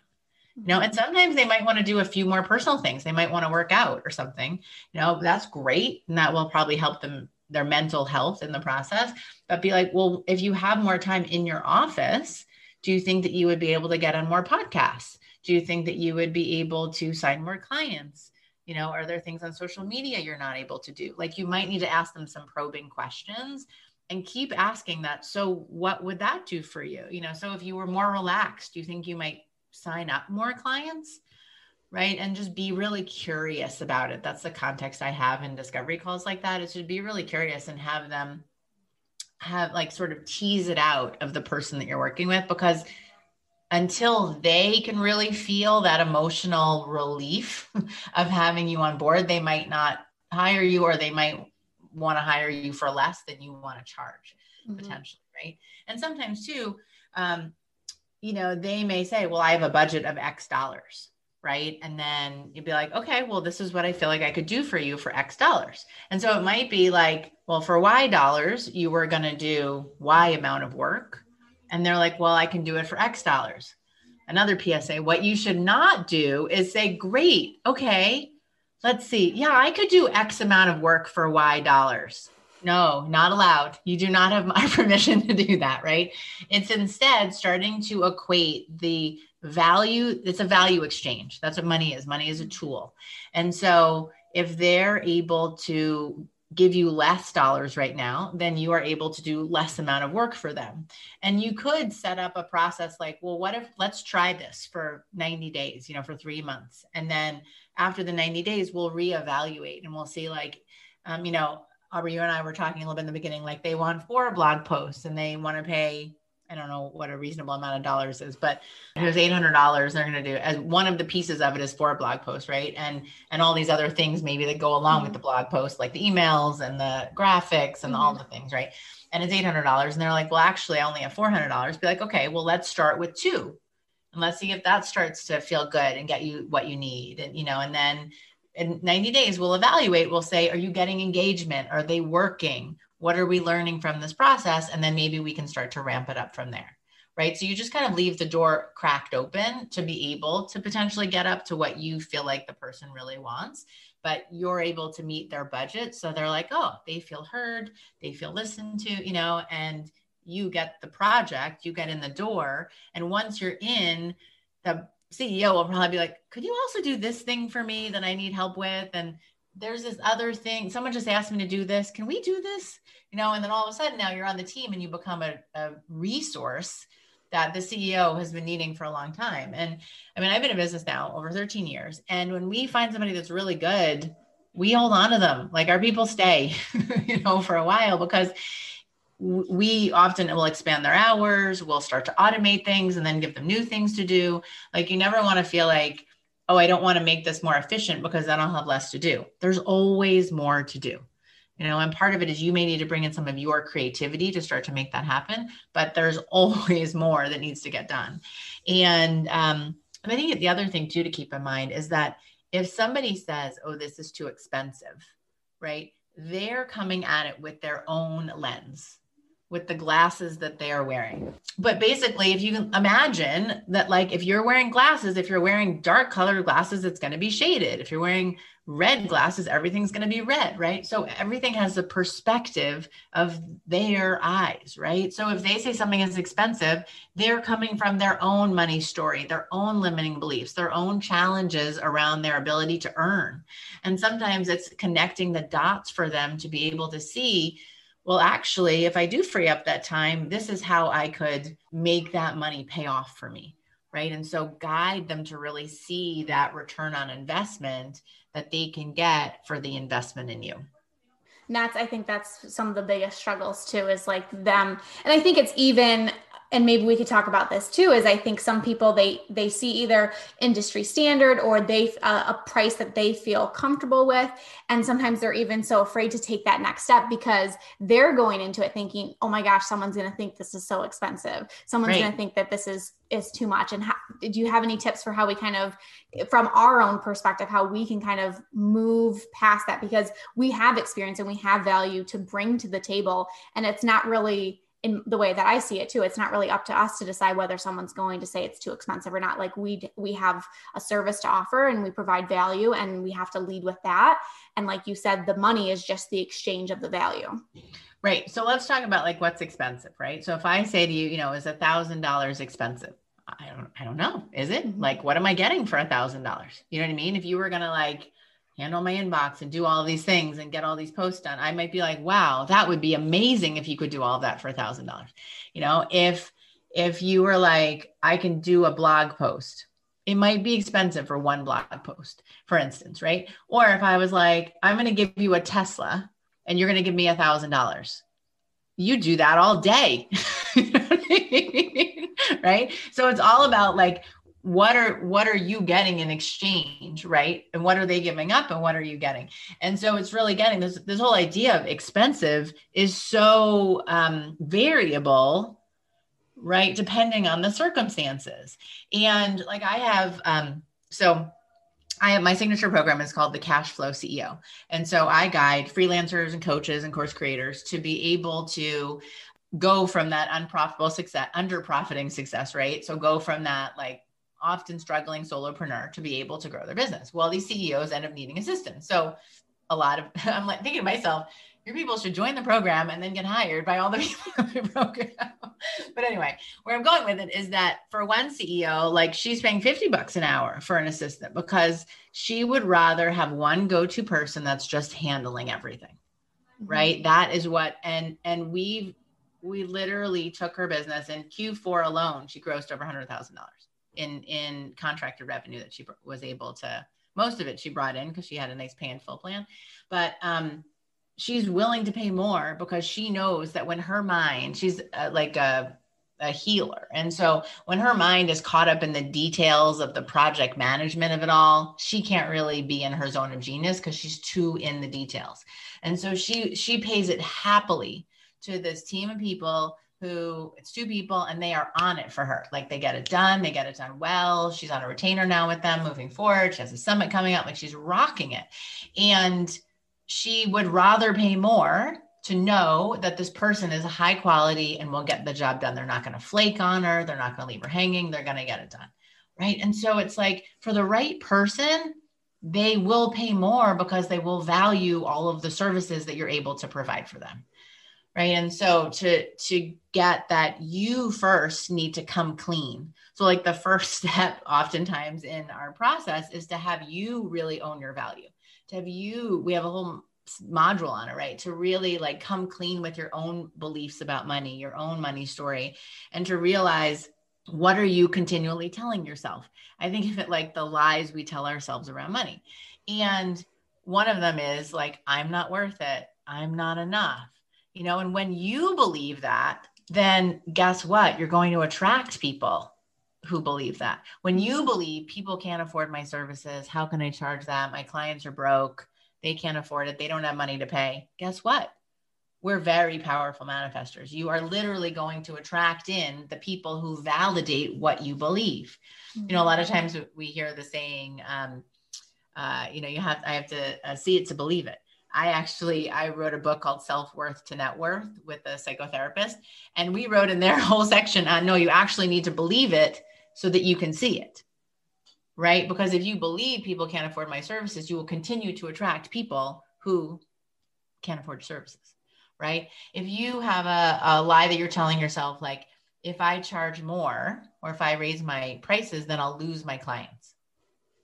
[0.57, 1.05] You know, and mm-hmm.
[1.05, 3.03] sometimes they might want to do a few more personal things.
[3.03, 4.59] They might want to work out or something.
[4.91, 6.03] You know, that's great.
[6.07, 9.11] And that will probably help them their mental health in the process.
[9.47, 12.45] But be like, well, if you have more time in your office,
[12.81, 15.17] do you think that you would be able to get on more podcasts?
[15.43, 18.31] Do you think that you would be able to sign more clients?
[18.65, 21.13] You know, are there things on social media you're not able to do?
[21.17, 23.65] Like you might need to ask them some probing questions
[24.09, 25.23] and keep asking that.
[25.25, 27.05] So, what would that do for you?
[27.09, 30.29] You know, so if you were more relaxed, do you think you might sign up
[30.29, 31.19] more clients?
[31.89, 32.17] Right.
[32.19, 34.21] And just be really curious about it.
[34.21, 37.69] That's the context I have in discovery calls like that is to be really curious
[37.69, 38.43] and have them
[39.39, 42.83] have like sort of tease it out of the person that you're working with because
[43.69, 47.69] until they can really feel that emotional relief
[48.15, 49.99] of having you on board, they might not
[50.31, 51.45] hire you or they might
[51.93, 54.35] want to hire you for less than you want to charge
[54.67, 54.77] mm-hmm.
[54.77, 55.57] potentially, right?
[55.87, 56.77] And sometimes too,
[57.15, 57.53] um,
[58.21, 61.11] you know, they may say, well, I have a budget of X dollars
[61.47, 61.79] right?
[61.81, 64.47] And then you'd be like, okay, well, this is what I feel like I could
[64.47, 65.85] do for you for X dollars.
[66.11, 69.91] And so it might be like, well, for Y dollars, you were going to do
[69.99, 71.23] Y amount of work.
[71.71, 73.73] And they're like, well, I can do it for X dollars.
[74.27, 78.31] Another PSA, what you should not do is say, great, okay,
[78.83, 79.31] let's see.
[79.31, 82.29] Yeah, I could do X amount of work for Y dollars.
[82.63, 83.77] No, not allowed.
[83.83, 86.11] You do not have my permission to do that, right?
[86.49, 91.39] It's instead starting to equate the value it's a value exchange.
[91.41, 92.07] That's what money is.
[92.07, 92.93] Money is a tool.
[93.33, 98.81] And so if they're able to give you less dollars right now then you are
[98.81, 100.87] able to do less amount of work for them.
[101.21, 105.05] And you could set up a process like well what if let's try this for
[105.13, 106.85] 90 days you know for three months.
[106.93, 107.41] And then
[107.77, 110.61] after the 90 days we'll reevaluate and we'll see like
[111.05, 113.43] um, you know Aubrey, you and I were talking a little bit in the beginning,
[113.43, 116.15] like they want four blog posts and they want to pay
[116.49, 118.61] I don't know what a reasonable amount of dollars is, but
[118.95, 121.55] it was eight hundred dollars they're going to do as one of the pieces of
[121.55, 122.73] it is for a blog post, right?
[122.77, 125.05] And and all these other things maybe that go along mm-hmm.
[125.05, 127.95] with the blog post, like the emails and the graphics and mm-hmm.
[127.95, 128.69] all the things, right?
[129.11, 131.49] And it's eight hundred dollars, and they're like, well, actually, I only have four hundred
[131.49, 131.77] dollars.
[131.77, 133.57] Be like, okay, well, let's start with two,
[134.13, 137.19] and let's see if that starts to feel good and get you what you need,
[137.19, 138.11] and you know, and then
[138.57, 140.11] in 90 days we'll evaluate.
[140.11, 141.69] We'll say are you getting engagement?
[141.71, 142.77] Are they working?
[142.99, 144.69] What are we learning from this process?
[144.69, 146.77] And then maybe we can start to ramp it up from there
[147.17, 147.35] right?
[147.35, 151.07] So you just kind of leave the door cracked open to be able to potentially
[151.07, 153.65] get up to what you feel like the person really wants.
[154.03, 155.95] But you're able to meet their budget.
[155.95, 157.71] So they're like oh they feel heard.
[158.01, 159.91] They feel listened to you know and
[160.23, 162.69] you get the project you get in the door.
[162.93, 164.13] And once you're in
[164.63, 168.03] the ceo will probably be like could you also do this thing for me that
[168.03, 169.15] i need help with and
[169.59, 170.69] there's this other thing.
[170.69, 171.91] Someone just asked me to do this.
[171.91, 172.79] Can we do this?
[173.11, 174.89] You know, and then all of a sudden now you're on the team and you
[174.89, 176.85] become a, a resource
[177.31, 179.51] that the CEO has been needing for a long time.
[179.53, 179.77] And
[180.15, 182.01] I mean, I've been in business now over 13 years.
[182.09, 184.15] And when we find somebody that's really good,
[184.53, 185.49] we hold on to them.
[185.51, 186.55] Like our people stay,
[187.05, 188.29] you know, for a while because
[189.19, 193.47] we often will expand their hours, we'll start to automate things and then give them
[193.47, 194.41] new things to do.
[194.73, 196.05] Like you never want to feel like,
[196.49, 198.99] oh, I don't want to make this more efficient because then I'll have less to
[198.99, 199.25] do.
[199.41, 200.99] There's always more to do.
[201.57, 203.37] You know, and part of it is you may need to bring in some of
[203.39, 207.71] your creativity to start to make that happen, but there's always more that needs to
[207.71, 208.21] get done.
[208.67, 212.17] And um, I think the other thing too to keep in mind is that
[212.51, 215.03] if somebody says, oh, this is too expensive,
[215.59, 215.93] right?
[216.15, 218.99] They're coming at it with their own lens
[219.49, 221.33] with the glasses that they are wearing.
[221.57, 225.81] But basically, if you can imagine that, like, if you're wearing glasses, if you're wearing
[225.81, 227.79] dark colored glasses, it's going to be shaded.
[227.79, 228.37] If you're wearing
[228.69, 230.85] red glasses, everything's going to be red, right?
[230.85, 235.13] So everything has the perspective of their eyes, right?
[235.13, 236.83] So if they say something is expensive,
[237.15, 242.21] they're coming from their own money story, their own limiting beliefs, their own challenges around
[242.21, 243.45] their ability to earn.
[243.85, 247.61] And sometimes it's connecting the dots for them to be able to see
[248.07, 252.13] well, actually, if I do free up that time, this is how I could make
[252.13, 253.57] that money pay off for me.
[253.93, 254.13] Right.
[254.13, 258.01] And so guide them to really see that return on investment
[258.33, 260.53] that they can get for the investment in you.
[260.53, 264.79] And that's, I think that's some of the biggest struggles too, is like them.
[265.03, 266.11] And I think it's even
[266.51, 269.49] and maybe we could talk about this too is i think some people they they
[269.49, 274.29] see either industry standard or they uh, a price that they feel comfortable with.
[274.69, 278.65] And sometimes they're even so afraid to take that next step because they're going into
[278.65, 281.47] it thinking oh my gosh someone's going to think this is so expensive.
[281.65, 282.01] Someone's right.
[282.01, 283.71] going to think that this is is too much.
[283.71, 285.77] And how, do you have any tips for how we kind of
[286.29, 289.81] from our own perspective how we can kind of move past that?
[289.81, 293.83] Because we have experience and we have value to bring to the table and it's
[293.83, 296.79] not really in the way that I see it too, it's not really up to
[296.79, 299.39] us to decide whether someone's going to say it's too expensive or not.
[299.39, 303.31] Like we we have a service to offer and we provide value and we have
[303.31, 304.19] to lead with that.
[304.55, 307.39] And like you said, the money is just the exchange of the value.
[308.03, 308.29] Right.
[308.29, 310.23] So let's talk about like what's expensive, right?
[310.23, 312.93] So if I say to you, you know, is a thousand dollars expensive?
[313.27, 314.23] I don't I don't know.
[314.31, 314.67] Is it?
[314.67, 314.79] Mm-hmm.
[314.79, 316.63] Like what am I getting for a thousand dollars?
[316.69, 317.15] You know what I mean?
[317.15, 318.11] If you were gonna like
[318.57, 321.51] handle my inbox and do all these things and get all these posts done i
[321.51, 324.41] might be like wow that would be amazing if you could do all of that
[324.41, 325.09] for a thousand dollars.
[325.53, 326.31] You know if
[326.71, 329.67] if you were like i can do a blog post
[330.05, 333.29] it might be expensive for one blog post for instance right?
[333.47, 336.09] Or if i was like i'm going to give you a tesla
[336.45, 338.03] and you're going to give me a thousand dollars
[338.75, 340.09] you do that all day
[342.43, 342.71] right?
[342.91, 344.03] So it's all about like
[344.47, 348.49] what are what are you getting in exchange right and what are they giving up
[348.49, 349.27] and what are you getting
[349.59, 355.59] and so it's really getting this this whole idea of expensive is so um, variable
[356.37, 358.57] right depending on the circumstances
[358.93, 361.29] and like i have um so
[361.99, 364.37] I have my signature program is called the Cash Flow CEO.
[364.69, 369.01] And so I guide freelancers and coaches and course creators to be able to
[369.57, 372.85] go from that unprofitable success, under profiting success rate.
[372.85, 374.03] So go from that like
[374.41, 377.13] often struggling solopreneur to be able to grow their business.
[377.13, 378.87] Well, these CEOs end up needing assistance.
[378.87, 379.15] So
[379.69, 381.27] a lot of I'm like thinking to myself,
[381.65, 384.63] your people should join the program and then get hired by all the people in
[384.63, 385.11] the program.
[385.95, 389.59] but anyway, where I'm going with it is that for one CEO, like she's paying
[389.59, 394.43] 50 bucks an hour for an assistant because she would rather have one go-to person
[394.43, 395.97] that's just handling everything.
[396.61, 396.71] Mm-hmm.
[396.71, 397.03] Right.
[397.03, 398.95] That is what and and we
[399.41, 404.23] we literally took her business in Q4 alone, she grossed over hundred thousand dollars in
[404.23, 408.25] in contracted revenue that she was able to most of it she brought in because
[408.25, 409.45] she had a nice pay and full plan
[409.89, 410.63] but um
[411.17, 415.35] she's willing to pay more because she knows that when her mind she's uh, like
[415.35, 415.77] a
[416.19, 416.87] a healer.
[416.91, 421.13] And so when her mind is caught up in the details of the project management
[421.13, 424.57] of it all, she can't really be in her zone of genius because she's too
[424.57, 425.45] in the details.
[425.83, 428.07] And so she she pays it happily
[428.41, 432.23] to this team of people who it's two people and they are on it for
[432.23, 432.45] her.
[432.51, 434.51] Like they get it done, they get it done well.
[434.51, 436.53] She's on a retainer now with them moving forward.
[436.53, 438.43] She has a summit coming up, like she's rocking it.
[438.95, 439.57] And
[440.05, 445.03] she would rather pay more to know that this person is high quality and will
[445.03, 445.73] get the job done.
[445.73, 448.23] They're not going to flake on her, they're not going to leave her hanging, they're
[448.23, 448.89] going to get it done.
[449.39, 449.59] Right.
[449.61, 451.93] And so it's like for the right person,
[452.43, 456.55] they will pay more because they will value all of the services that you're able
[456.55, 457.45] to provide for them
[458.17, 458.33] right?
[458.33, 462.93] And so to to get that you first need to come clean.
[463.13, 467.79] So like the first step oftentimes in our process is to have you really own
[467.79, 468.27] your value.
[468.69, 470.01] To have you we have a whole
[470.43, 471.37] module on it right?
[471.39, 475.77] To really like come clean with your own beliefs about money your own money story
[476.11, 477.07] and to realize
[477.49, 479.45] what are you continually telling yourself?
[479.79, 482.43] I think of it like the lies we tell ourselves around money.
[482.89, 483.41] And
[483.85, 486.07] one of them is like i'm not worth it.
[486.25, 487.29] I'm not enough
[487.77, 491.17] you know and when you believe that then guess what?
[491.17, 492.73] You're going to attract people
[493.25, 494.03] who believe that.
[494.21, 498.25] When you believe people can't afford my services how can i charge that my clients
[498.25, 498.87] are broke.
[499.23, 499.97] They can't afford it.
[499.97, 501.09] They don't have money to pay.
[501.17, 501.71] Guess what?
[502.41, 504.11] We're very powerful manifestors.
[504.11, 508.77] You are literally going to attract in the people who validate what you believe.
[509.17, 509.29] Mm-hmm.
[509.29, 511.63] you know a lot of times we hear the saying um,
[512.35, 514.77] uh, you know you have i have to uh, see it to believe it
[515.17, 519.37] I actually I wrote a book called Self Worth to Net Worth with a psychotherapist,
[519.75, 523.03] and we wrote in their whole section on no, you actually need to believe it
[523.33, 524.43] so that you can see it,
[525.35, 525.67] right?
[525.67, 529.63] Because if you believe people can't afford my services, you will continue to attract people
[529.79, 530.19] who
[531.01, 531.95] can't afford services,
[532.39, 532.67] right?
[532.93, 535.65] If you have a, a lie that you're telling yourself, like
[536.03, 540.35] if I charge more or if I raise my prices, then I'll lose my clients,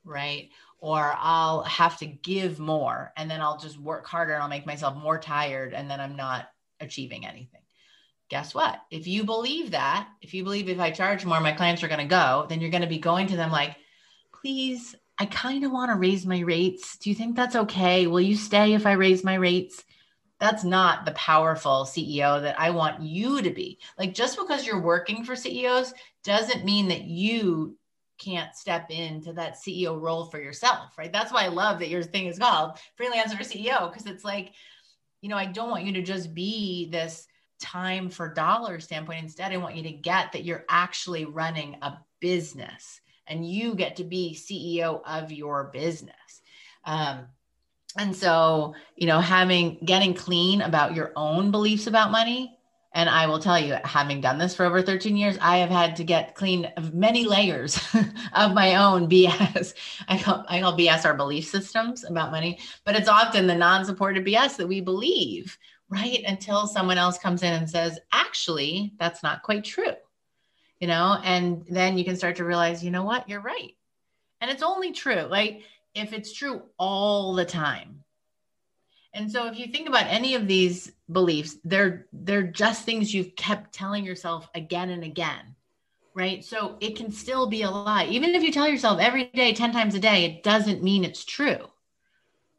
[0.04, 0.52] right?
[0.84, 4.66] Or I'll have to give more and then I'll just work harder and I'll make
[4.66, 6.50] myself more tired and then I'm not
[6.82, 7.62] achieving anything.
[8.30, 8.82] Guess what?
[8.92, 12.02] If you believe that, if you believe if I charge more, my clients are going
[12.02, 13.78] to go, then you're going to be going to them like,
[14.42, 16.98] please, I kind of want to raise my rates.
[16.98, 18.06] Do you think that's okay?
[18.06, 19.86] Will you stay if I raise my rates?
[20.44, 23.80] that's not the powerful CEO that I want you to be.
[23.98, 25.94] Like just because you're working for CEOs
[26.26, 27.78] doesn't mean that you
[28.18, 31.12] can't step into that CEO role for yourself, right?
[31.12, 34.54] That's why I love that your thing is called freelancer CEO because it's like,
[35.22, 37.28] you know, I don't want you to just be this
[37.60, 39.24] time for dollar standpoint.
[39.24, 43.96] Instead, I want you to get that you're actually running a business and you get
[43.98, 46.42] to be CEO of your business.
[46.86, 47.28] Um,
[47.98, 52.58] and so, you know, having getting clean about your own beliefs about money.
[52.96, 55.96] And I will tell you, having done this for over 13 years, I have had
[55.96, 57.78] to get clean of many layers
[58.34, 59.74] of my own BS.
[60.08, 63.84] I call, I call BS our belief systems about money, but it's often the non
[63.84, 65.58] supported BS that we believe,
[65.90, 66.24] right?
[66.28, 69.96] Until someone else comes in and says, actually, that's not quite true,
[70.80, 71.20] you know?
[71.24, 73.28] And then you can start to realize, you know what?
[73.28, 73.76] You're right.
[74.40, 75.22] And it's only true.
[75.22, 75.64] Like,
[75.96, 78.03] if it's true all the time.
[79.14, 83.36] And so if you think about any of these beliefs, they're they're just things you've
[83.36, 85.56] kept telling yourself again and again.
[86.16, 86.44] Right?
[86.44, 88.06] So it can still be a lie.
[88.06, 91.26] Even if you tell yourself every day 10 times a day, it doesn't mean it's
[91.26, 91.68] true.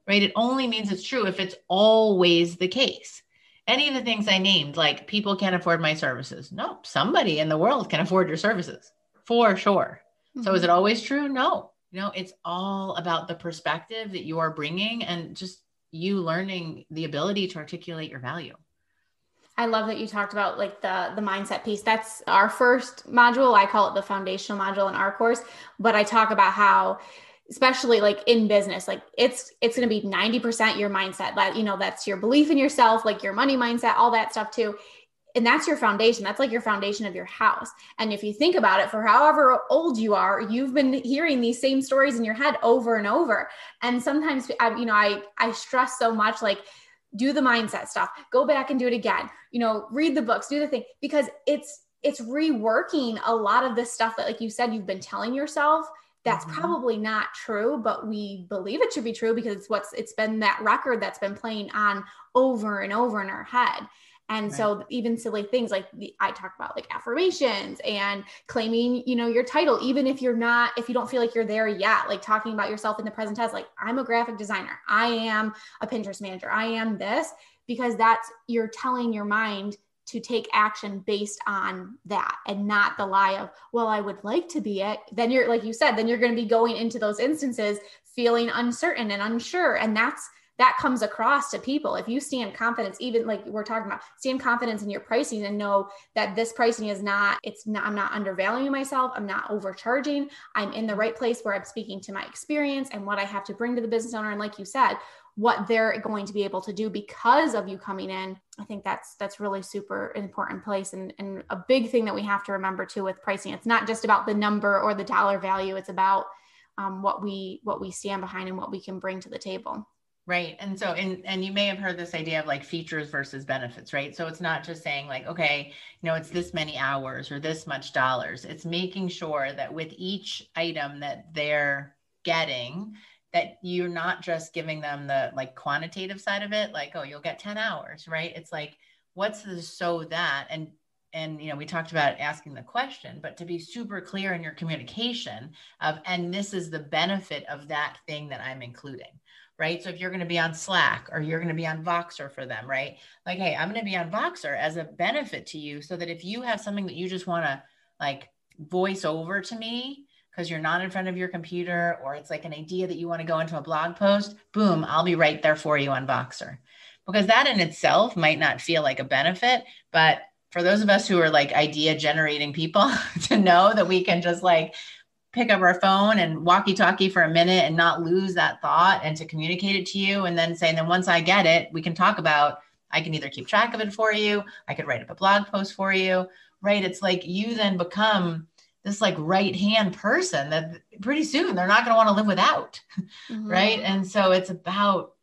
[0.08, 0.22] Right?
[0.22, 3.22] It only means it's true if it's always the case.
[3.66, 6.52] Any of the things I named, like people can't afford my services.
[6.52, 8.92] No, somebody in the world can afford your services
[9.24, 10.02] for sure.
[10.36, 10.42] Mm-hmm.
[10.42, 10.76] So is it mm-hmm.
[10.76, 11.28] always true?
[11.28, 15.62] No you know it's all about the perspective that you are bringing and just
[15.94, 18.54] you learning the ability to articulate your value
[19.56, 21.82] I love that you talked about like the the mindset piece.
[21.82, 23.54] That's our first module.
[23.54, 25.42] I call it the foundational module in our course,
[25.78, 26.98] but I talk about how
[27.50, 31.62] especially like in business like it's it's going to be 90% your mindset that you
[31.62, 34.74] know that's your belief in yourself like your money mindset all that stuff too
[35.34, 36.22] and that's your foundation.
[36.22, 37.70] That's like your foundation of your house.
[37.98, 41.60] And if you think about it for however old you are you've been hearing these
[41.60, 43.48] same stories in your head over and over.
[43.82, 46.60] And sometimes I, you know i i stress so much like
[47.16, 48.10] do the mindset stuff.
[48.32, 49.28] Go back and do it again.
[49.50, 50.84] You know read the books do the thing.
[51.00, 55.00] Because it's it's reworking a lot of the stuff that like you said you've been
[55.00, 55.86] telling yourself.
[56.24, 56.60] That's mm-hmm.
[56.60, 60.38] probably not true but we believe it should be true because it's what's it's been
[60.38, 62.02] that record that's been playing on
[62.34, 63.86] over and over in our head
[64.28, 64.56] and right.
[64.56, 69.26] so even silly things like the, I talk about like affirmations and claiming, you know,
[69.26, 72.22] your title, even if you're not, if you don't feel like you're there yet, like
[72.22, 75.86] talking about yourself in the present tense, like I'm a graphic designer, I am a
[75.86, 77.32] Pinterest manager, I am this,
[77.66, 83.06] because that's you're telling your mind to take action based on that and not the
[83.06, 84.98] lie of, well, I would like to be it.
[85.12, 88.50] Then you're, like you said, then you're going to be going into those instances feeling
[88.50, 89.76] uncertain and unsure.
[89.76, 91.96] And that's, that comes across to people.
[91.96, 95.58] If you stand confidence, even like we're talking about, stand confidence in your pricing and
[95.58, 99.12] know that this pricing is not, it's not, I'm not undervaluing myself.
[99.16, 100.28] I'm not overcharging.
[100.54, 103.44] I'm in the right place where I'm speaking to my experience and what I have
[103.44, 104.30] to bring to the business owner.
[104.30, 104.94] And like you said,
[105.36, 108.84] what they're going to be able to do because of you coming in i think
[108.84, 112.52] that's that's really super important place and, and a big thing that we have to
[112.52, 115.88] remember too with pricing it's not just about the number or the dollar value it's
[115.88, 116.26] about
[116.78, 119.84] um, what we what we stand behind and what we can bring to the table
[120.26, 120.56] Right.
[120.58, 123.92] And so, and, and you may have heard this idea of like features versus benefits,
[123.92, 124.16] right?
[124.16, 127.66] So it's not just saying like, okay, you know, it's this many hours or this
[127.66, 128.46] much dollars.
[128.46, 132.94] It's making sure that with each item that they're getting,
[133.34, 137.20] that you're not just giving them the like quantitative side of it, like, oh, you'll
[137.20, 138.32] get 10 hours, right?
[138.34, 138.78] It's like,
[139.12, 140.46] what's the so that?
[140.48, 140.68] And
[141.12, 144.42] and you know we talked about asking the question but to be super clear in
[144.42, 149.20] your communication of and this is the benefit of that thing that i'm including
[149.58, 149.82] right?
[149.82, 152.30] So if you're going to be on Slack or you're going to be on Voxer
[152.30, 152.96] for them, right?
[153.24, 156.08] Like, hey, I'm going to be on Voxer as a benefit to you so that
[156.08, 157.62] if you have something that you just want to
[158.00, 162.30] like voice over to me because you're not in front of your computer or it's
[162.30, 165.14] like an idea that you want to go into a blog post, boom, I'll be
[165.14, 166.58] right there for you on Voxer.
[167.06, 169.62] Because that in itself might not feel like a benefit,
[169.92, 172.90] but for those of us who are like idea generating people
[173.22, 174.74] to know that we can just like
[175.34, 179.00] pick up our phone and walkie talkie for a minute and not lose that thought
[179.02, 181.68] and to communicate it to you and then say, and then once I get it,
[181.72, 184.86] we can talk about, I can either keep track of it for you, I could
[184.86, 186.28] write up a blog post for you,
[186.62, 186.84] right?
[186.84, 188.46] It's like you then become
[188.84, 192.26] this like right hand person that pretty soon they're not going to want to live
[192.26, 192.80] without,
[193.28, 193.48] mm-hmm.
[193.48, 193.80] right?
[193.80, 195.14] And so it's about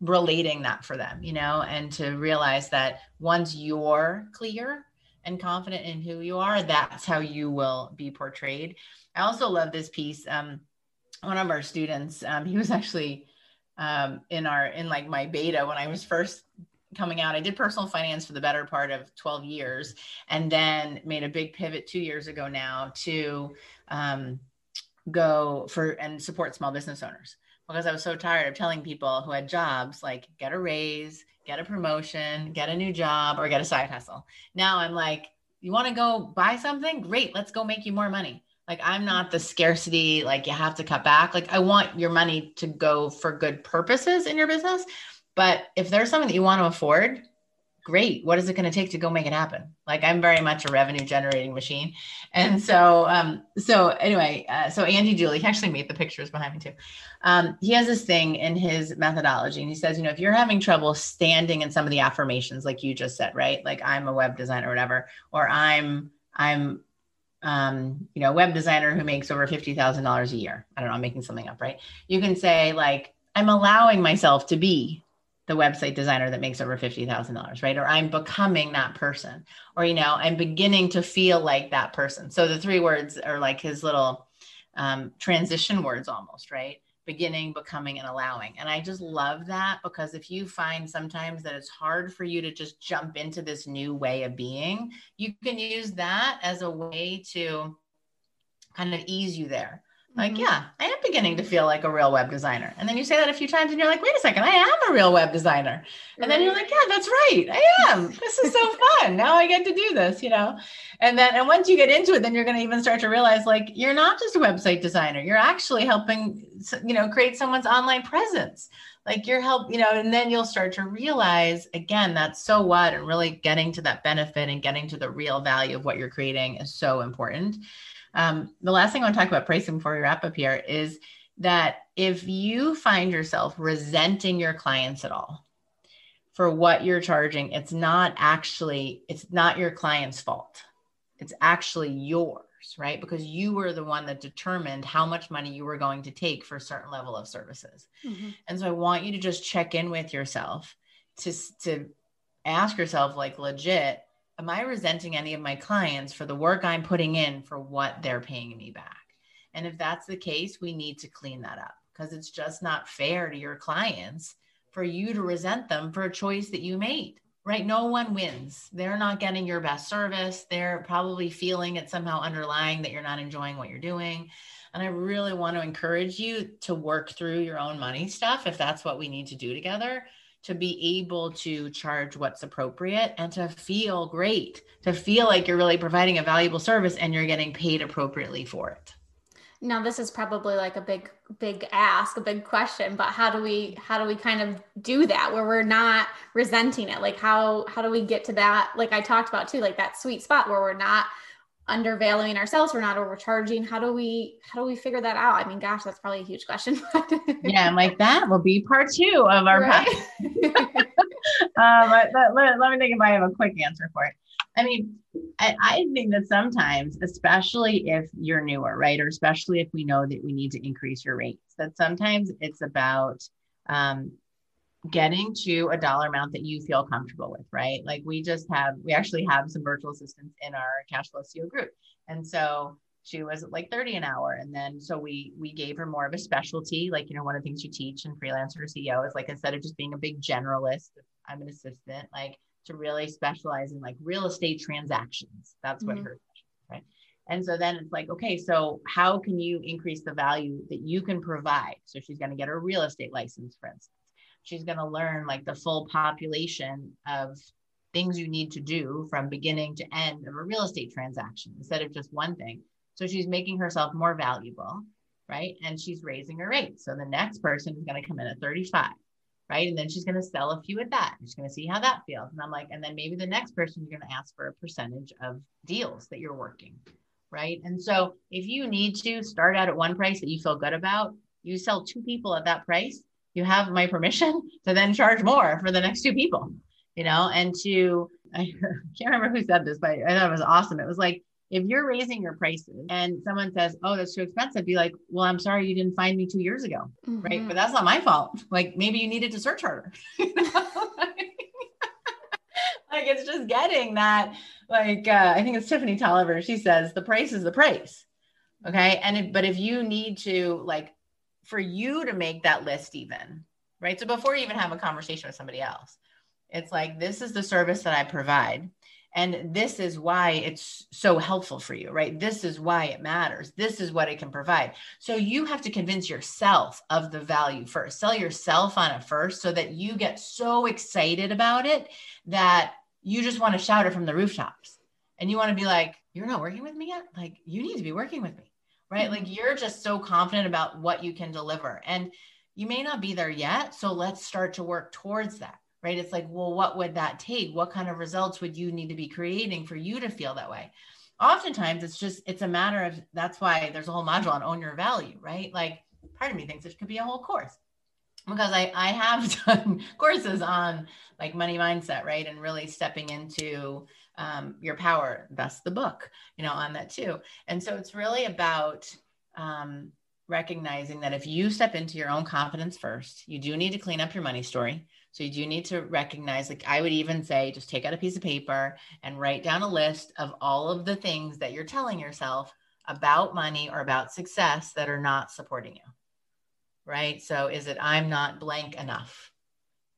[0.00, 4.86] relating that for them, you know, and to realize that once you're clear
[5.24, 8.76] and confident in who you are, that's how you will be portrayed.
[9.14, 10.26] I also love this piece.
[10.28, 10.60] Um,
[11.22, 13.26] one of our students, um, he was actually
[13.76, 16.42] um, in our in like my beta when I was first
[16.96, 17.34] coming out.
[17.34, 19.94] I did personal finance for the better part of 12 years,
[20.28, 23.54] and then made a big pivot two years ago now to
[23.88, 24.40] um,
[25.10, 27.36] go for and support small business owners
[27.68, 31.24] because I was so tired of telling people who had jobs like get a raise,
[31.50, 34.24] get a promotion, get a new job, or get a side hustle.
[34.54, 35.26] Now I'm like,
[35.60, 37.00] you want to go buy something?
[37.00, 38.44] Great, let's go make you more money.
[38.68, 41.34] Like I'm not the scarcity, like you have to cut back.
[41.34, 44.84] Like I want your money to go for good purposes in your business.
[45.34, 47.22] But if there's something that you want to afford,
[47.84, 48.24] great.
[48.24, 49.74] What is it going to take to go make it happen?
[49.86, 51.94] Like i'm very much a revenue generating machine.
[52.32, 56.54] And so um so anyway uh, so andy julie he actually made the pictures behind
[56.54, 56.72] me too.
[57.22, 60.32] Um, he has this thing in his methodology and he says you know if you're
[60.32, 63.64] having trouble standing in some of the affirmations like you just said right?
[63.64, 66.80] Like i'm a web designer or whatever or i'm i'm
[67.42, 70.66] um, you know, web designer who makes over $50,000 a year.
[70.76, 71.78] I don't know, I'm making something up, right?
[72.06, 75.02] You can say like, I'm allowing myself to be
[75.50, 77.76] the website designer that makes over $50,000, right?
[77.76, 79.44] Or I'm becoming that person,
[79.76, 82.30] or, you know, I'm beginning to feel like that person.
[82.30, 84.28] So the three words are like his little
[84.76, 86.76] um, transition words almost, right?
[87.04, 88.54] Beginning, becoming, and allowing.
[88.60, 92.40] And I just love that because if you find sometimes that it's hard for you
[92.42, 96.70] to just jump into this new way of being, you can use that as a
[96.70, 97.76] way to
[98.76, 99.82] kind of ease you there
[100.16, 100.40] like, mm-hmm.
[100.40, 102.74] yeah, I am beginning to feel like a real web designer.
[102.78, 104.48] And then you say that a few times and you're like, wait a second, I
[104.48, 105.84] am a real web designer.
[106.16, 106.28] And right.
[106.28, 107.46] then you're like, yeah, that's right.
[107.50, 108.08] I am.
[108.20, 109.16] This is so fun.
[109.16, 110.58] Now I get to do this, you know?
[110.98, 113.08] And then, and once you get into it, then you're going to even start to
[113.08, 115.20] realize like, you're not just a website designer.
[115.20, 116.44] You're actually helping,
[116.84, 118.68] you know, create someone's online presence.
[119.06, 122.94] Like you're help, you know, and then you'll start to realize again, that's so what,
[122.94, 126.10] and really getting to that benefit and getting to the real value of what you're
[126.10, 127.56] creating is so important.
[128.14, 130.54] Um, the last thing I want to talk about pricing before we wrap up here
[130.54, 130.98] is
[131.38, 135.46] that if you find yourself resenting your clients at all
[136.32, 140.62] for what you're charging, it's not actually, it's not your client's fault.
[141.18, 142.44] It's actually yours,
[142.78, 143.00] right?
[143.00, 146.44] Because you were the one that determined how much money you were going to take
[146.44, 147.86] for a certain level of services.
[148.04, 148.30] Mm-hmm.
[148.48, 150.74] And so I want you to just check in with yourself
[151.18, 151.32] to,
[151.64, 151.90] to
[152.44, 154.02] ask yourself, like, legit,
[154.40, 158.02] am I resenting any of my clients for the work I'm putting in for what
[158.02, 158.96] they're paying me back?
[159.52, 162.88] And if that's the case, we need to clean that up because it's just not
[162.88, 164.36] fair to your clients
[164.70, 167.66] for you to resent them for a choice that you made, right?
[167.66, 168.70] No one wins.
[168.72, 170.46] They're not getting your best service.
[170.48, 174.30] They're probably feeling it somehow underlying that you're not enjoying what you're doing.
[174.72, 178.56] And I really want to encourage you to work through your own money stuff if
[178.56, 180.04] that's what we need to do together
[180.42, 185.56] to be able to charge what's appropriate and to feel great, to feel like you're
[185.56, 188.94] really providing a valuable service and you're getting paid appropriately for it.
[189.62, 193.42] Now this is probably like a big big ask, a big question, but how do
[193.42, 197.02] we how do we kind of do that where we're not resenting it?
[197.02, 199.98] Like how how do we get to that like I talked about too, like that
[199.98, 201.06] sweet spot where we're not
[201.70, 202.74] undervaluing ourselves.
[202.74, 203.64] We're not overcharging.
[203.64, 205.44] How do we how do we figure that out?
[205.44, 206.80] I mean gosh that's probably a huge question.
[207.42, 209.88] Yeah i'm like that will be part two of our right?
[211.56, 214.14] um, let, let, let, me think if i have a quick answer for it.
[214.56, 214.96] I mean
[215.38, 220.06] I, I think that sometimes especially if you're newer right or especially if we know
[220.06, 223.22] that we need to increase your rates that sometimes it's about
[223.68, 224.12] um,
[224.88, 227.80] getting to a dollar amount that you feel comfortable with, right?
[227.84, 231.48] Like we just have, we actually have some virtual assistants in our cash flow CEO
[231.48, 231.70] group.
[232.08, 234.38] And so she was like 30 an hour.
[234.40, 236.90] And then so we we gave her more of a specialty.
[236.90, 239.54] Like, you know, one of the things you teach in freelancer CEO is like instead
[239.54, 240.90] of just being a big generalist,
[241.28, 245.56] I'm an assistant, like to really specialize in like real estate transactions.
[245.62, 246.06] That's what mm-hmm.
[246.06, 246.18] her
[246.70, 246.84] right?
[247.28, 251.00] And so then it's like, okay, so how can you increase the value that you
[251.02, 251.76] can provide?
[251.84, 253.90] So she's going to get her real estate license, for instance
[254.42, 257.38] she's going to learn like the full population of
[257.92, 261.82] things you need to do from beginning to end of a real estate transaction instead
[261.82, 262.62] of just one thing.
[262.94, 264.82] So she's making herself more valuable,
[265.28, 265.54] right?
[265.64, 266.80] And she's raising her rate.
[266.80, 268.90] So the next person is going to come in at 35,
[269.48, 269.68] right?
[269.68, 271.16] And then she's going to sell a few at that.
[271.20, 272.30] She's going to see how that feels.
[272.32, 274.54] And I'm like, and then maybe the next person you're going to ask for a
[274.54, 276.74] percentage of deals that you're working,
[277.30, 277.60] right?
[277.64, 280.74] And so if you need to start out at one price that you feel good
[280.74, 283.02] about, you sell two people at that price
[283.34, 286.52] you have my permission to then charge more for the next two people,
[286.94, 288.52] you know, and to, I
[288.98, 290.80] can't remember who said this, but I thought it was awesome.
[290.80, 294.64] It was like, if you're raising your prices and someone says, Oh, that's too expensive,
[294.64, 296.90] be like, Well, I'm sorry you didn't find me two years ago.
[297.06, 297.20] Mm-hmm.
[297.20, 297.46] Right.
[297.46, 298.44] But that's not my fault.
[298.50, 299.92] Like maybe you needed to search harder.
[300.18, 300.36] like
[302.92, 304.34] it's just getting that.
[304.68, 306.40] Like, uh, I think it's Tiffany Tolliver.
[306.40, 308.04] She says, The price is the price.
[308.66, 309.00] Okay.
[309.02, 310.92] And if, but if you need to like
[311.50, 313.44] for you to make that list even
[313.80, 315.98] right so before you even have a conversation with somebody else
[316.48, 318.70] it's like this is the service that i provide
[319.14, 322.18] And this is why it's so helpful for you, right?
[322.18, 323.52] This is why it matters.
[323.56, 324.74] This is what it can provide.
[325.00, 327.98] So you have to convince yourself of the value first.
[327.98, 331.88] Sell yourself on it first so that you get so excited about it
[332.26, 334.78] that you just want to shout it from the rooftops.
[335.18, 337.04] And you want to be like, you're not working with me yet?
[337.16, 338.49] Like, you need to be working with me,
[338.90, 339.04] right?
[339.04, 339.12] Mm-hmm.
[339.12, 341.80] Like, you're just so confident about what you can deliver.
[341.86, 342.12] And
[342.54, 343.74] you may not be there yet.
[343.74, 345.98] So let's start to work towards that right?
[345.98, 347.54] It's like, well, what would that take?
[347.54, 350.50] What kind of results would you need to be creating for you to feel that
[350.50, 350.72] way?
[351.20, 354.60] Oftentimes, it's just, it's a matter of that's why there's a whole module on own
[354.60, 355.52] your value, right?
[355.52, 355.80] Like,
[356.18, 357.56] part of me thinks it could be a whole course
[358.26, 360.86] because I, I have done courses on
[361.18, 362.26] like money mindset, right?
[362.26, 363.86] And really stepping into
[364.20, 365.26] um, your power.
[365.30, 367.20] That's the book, you know, on that too.
[367.48, 368.94] And so it's really about
[369.34, 369.92] um,
[370.28, 374.00] recognizing that if you step into your own confidence first, you do need to clean
[374.00, 374.86] up your money story.
[375.12, 377.96] So you do need to recognize, like I would even say, just take out a
[377.96, 381.64] piece of paper and write down a list of all of the things that you're
[381.64, 382.52] telling yourself
[382.86, 385.92] about money or about success that are not supporting you.
[386.84, 387.22] Right.
[387.22, 389.32] So is it, I'm not blank enough?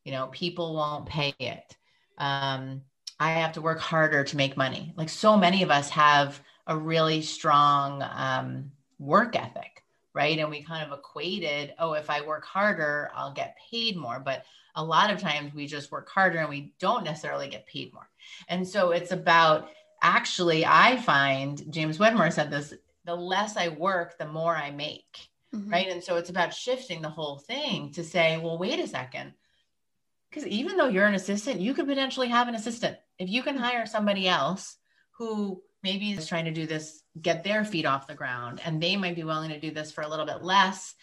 [0.04, 1.76] You know, people won't pay it.
[2.18, 2.82] Um,
[3.22, 4.92] I have to work harder to make money.
[4.96, 10.36] Like so many of us have a really strong um, work ethic, right?
[10.40, 14.18] And we kind of equated, oh, if I work harder, I'll get paid more.
[14.18, 14.44] But
[14.74, 18.08] a lot of times we just work harder and we don't necessarily get paid more.
[18.48, 19.68] And so it's about
[20.02, 25.28] actually, I find James Wedmore said this the less I work, the more I make.
[25.54, 25.70] Mm-hmm.
[25.70, 25.88] Right.
[25.88, 29.34] And so it's about shifting the whole thing to say, well, wait a second.
[30.32, 32.96] Because even though you're an assistant, you could potentially have an assistant.
[33.18, 33.60] If you can mm.
[33.60, 34.76] hire somebody else
[35.18, 38.96] who maybe is trying to do this, get their feet off the ground, and they
[38.96, 40.94] might be willing to do this for a little bit less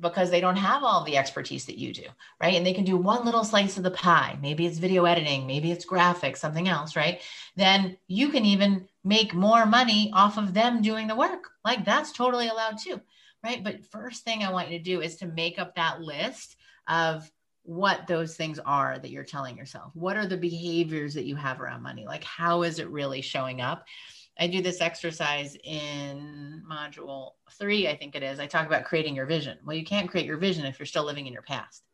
[0.00, 2.06] because they don't have all the expertise that you do,
[2.40, 2.54] right?
[2.54, 4.36] And they can do one little slice of the pie.
[4.42, 7.20] Maybe it's video editing, maybe it's graphics, something else, right?
[7.54, 11.50] Then you can even make more money off of them doing the work.
[11.64, 13.00] Like that's totally allowed too,
[13.44, 13.62] right?
[13.62, 16.56] But first thing I want you to do is to make up that list
[16.88, 17.30] of
[17.64, 19.92] what those things are that you're telling yourself.
[19.94, 22.04] What are the behaviors that you have around money?
[22.06, 23.84] Like how is it really showing up?
[24.38, 28.40] I do this exercise in module three, I think it is.
[28.40, 29.58] I talk about creating your vision.
[29.64, 31.84] Well, you can't create your vision if you're still living in your past,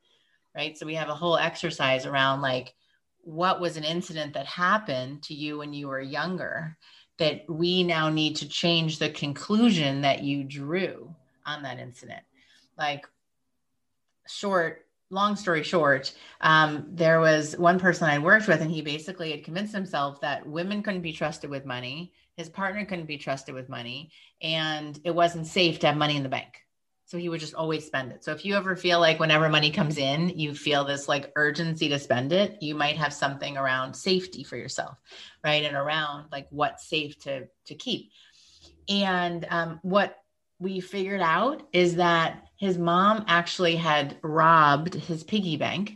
[0.54, 0.78] right?
[0.78, 2.74] So we have a whole exercise around like,
[3.22, 6.78] what was an incident that happened to you when you were younger
[7.18, 11.14] that we now need to change the conclusion that you drew
[11.44, 12.22] on that incident?
[12.78, 13.06] Like,
[14.26, 19.30] short long story short, um, there was one person I worked with, and he basically
[19.30, 23.54] had convinced himself that women couldn't be trusted with money, his partner couldn't be trusted
[23.54, 24.10] with money,
[24.42, 26.64] and it wasn't safe to have money in the bank.
[27.06, 28.22] So he would just always spend it.
[28.22, 31.88] So if you ever feel like whenever money comes in, you feel this like urgency
[31.88, 34.98] to spend it, you might have something around safety for yourself,
[35.42, 35.64] right?
[35.64, 38.10] And around like what's safe to to keep.
[38.90, 40.18] And um, what
[40.58, 45.94] we figured out is that his mom actually had robbed his piggy bank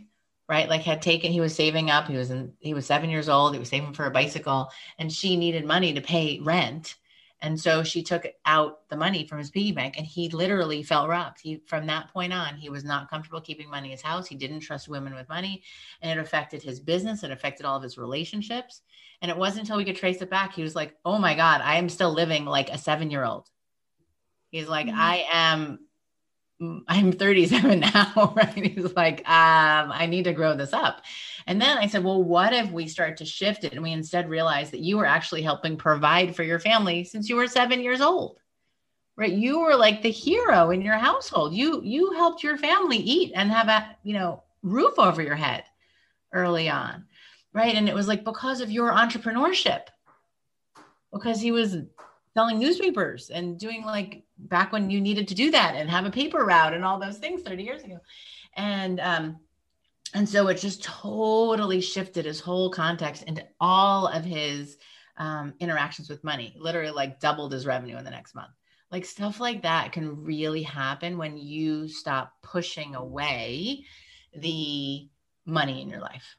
[0.49, 0.69] right?
[0.69, 3.53] Like had taken he was saving up he was in he was seven years old
[3.53, 6.95] he was saving for a bicycle and she needed money to pay rent.
[7.41, 11.09] And so she took out the money from his piggy bank and he literally felt
[11.09, 11.41] robbed.
[11.41, 14.27] He from that point on he was not comfortable keeping money in his house.
[14.27, 15.63] He didn't trust women with money
[16.01, 18.81] and it affected his business it affected all of his relationships.
[19.21, 21.61] And it wasn't until we could trace it back he was like oh my god
[21.61, 23.49] i am still living like a seven year old
[24.49, 24.99] he's like mm-hmm.
[24.99, 25.79] i am
[26.87, 28.53] I'm 37 now, right?
[28.53, 31.01] He's like, um, I need to grow this up.
[31.47, 34.29] And then I said, well, what if we start to shift it and we instead
[34.29, 38.01] realize that you were actually helping provide for your family since you were seven years
[38.01, 38.39] old?
[39.15, 39.33] Right.
[39.33, 41.53] You were like the hero in your household.
[41.53, 45.65] You you helped your family eat and have a, you know, roof over your head
[46.31, 47.05] early on.
[47.53, 47.75] Right.
[47.75, 49.81] And it was like because of your entrepreneurship.
[51.11, 51.77] Because he was
[52.33, 56.11] selling newspapers and doing like back when you needed to do that and have a
[56.11, 57.99] paper route and all those things 30 years ago.
[58.55, 59.39] And um,
[60.13, 64.77] and so it just totally shifted his whole context into all of his
[65.17, 68.51] um, interactions with money, literally like doubled his revenue in the next month.
[68.91, 73.85] Like stuff like that can really happen when you stop pushing away
[74.35, 75.09] the
[75.45, 76.35] money in your life.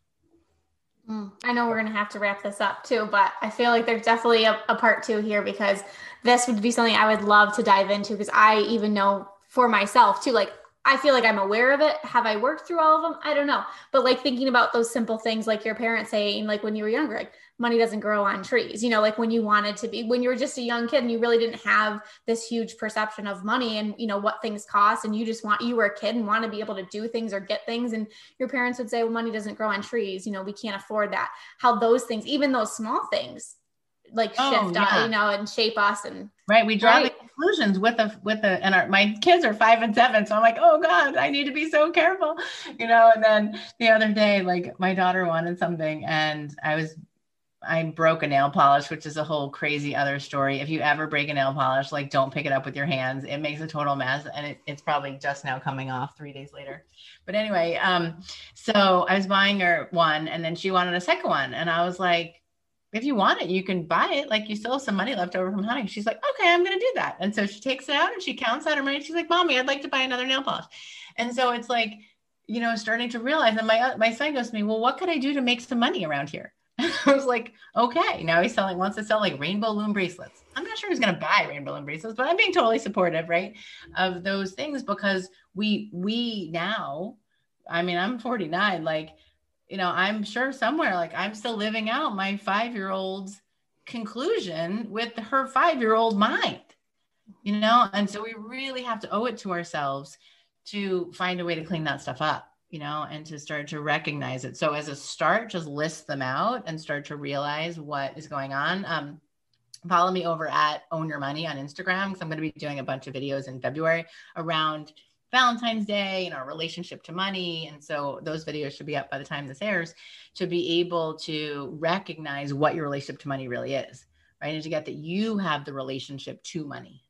[1.44, 3.84] I know we're going to have to wrap this up too, but I feel like
[3.84, 5.82] there's definitely a, a part two here because
[6.22, 9.68] this would be something I would love to dive into because I even know for
[9.68, 10.52] myself too, like
[10.86, 11.96] I feel like I'm aware of it.
[12.02, 13.20] Have I worked through all of them?
[13.24, 13.64] I don't know.
[13.90, 16.90] But like thinking about those simple things, like your parents saying, like when you were
[16.90, 18.82] younger, like money doesn't grow on trees.
[18.82, 21.02] You know, like when you wanted to be, when you were just a young kid
[21.02, 24.64] and you really didn't have this huge perception of money and, you know, what things
[24.64, 25.04] cost.
[25.04, 27.06] And you just want, you were a kid and want to be able to do
[27.06, 27.92] things or get things.
[27.92, 28.06] And
[28.38, 30.26] your parents would say, well, money doesn't grow on trees.
[30.26, 31.30] You know, we can't afford that.
[31.58, 33.56] How those things, even those small things,
[34.12, 34.84] like oh, shift, yeah.
[34.84, 36.66] uh, you know, and shape us and right.
[36.66, 37.04] We draw right.
[37.04, 40.36] the conclusions with the with the and our my kids are five and seven, so
[40.36, 42.36] I'm like, oh god, I need to be so careful,
[42.78, 43.10] you know.
[43.14, 46.94] And then the other day, like my daughter wanted something, and I was
[47.66, 50.60] I broke a nail polish, which is a whole crazy other story.
[50.60, 53.24] If you ever break a nail polish, like don't pick it up with your hands.
[53.24, 54.26] It makes a total mess.
[54.34, 56.84] And it, it's probably just now coming off three days later.
[57.26, 58.22] But anyway, um,
[58.54, 61.54] so I was buying her one and then she wanted a second one.
[61.54, 62.40] And I was like,
[62.92, 64.28] if you want it, you can buy it.
[64.28, 65.88] Like you still have some money left over from hunting.
[65.88, 67.16] She's like, okay, I'm going to do that.
[67.18, 69.02] And so she takes it out and she counts out her money.
[69.02, 70.66] She's like, mommy, I'd like to buy another nail polish.
[71.16, 71.94] And so it's like,
[72.46, 73.56] you know, starting to realize.
[73.56, 75.78] And my my son goes to me, well, what could I do to make some
[75.78, 76.52] money around here?
[76.78, 80.42] I was like, okay, now he's selling, wants to sell like rainbow loom bracelets.
[80.56, 83.28] I'm not sure he's going to buy rainbow loom bracelets, but I'm being totally supportive,
[83.28, 83.54] right?
[83.96, 87.16] Of those things because we, we now,
[87.70, 89.10] I mean, I'm 49, like,
[89.68, 93.40] you know, I'm sure somewhere, like, I'm still living out my five year old's
[93.86, 96.60] conclusion with her five year old mind,
[97.42, 97.88] you know?
[97.92, 100.18] And so we really have to owe it to ourselves
[100.66, 103.80] to find a way to clean that stuff up you know, and to start to
[103.80, 104.56] recognize it.
[104.56, 108.52] So as a start, just list them out and start to realize what is going
[108.52, 108.84] on.
[108.88, 109.20] Um,
[109.88, 112.80] follow me over at Own Your Money on Instagram because I'm going to be doing
[112.80, 114.06] a bunch of videos in February
[114.36, 114.92] around
[115.30, 117.70] Valentine's Day and our relationship to money.
[117.72, 119.94] And so those videos should be up by the time this airs
[120.34, 124.04] to be able to recognize what your relationship to money really is,
[124.42, 124.52] right?
[124.52, 127.03] And to get that you have the relationship to money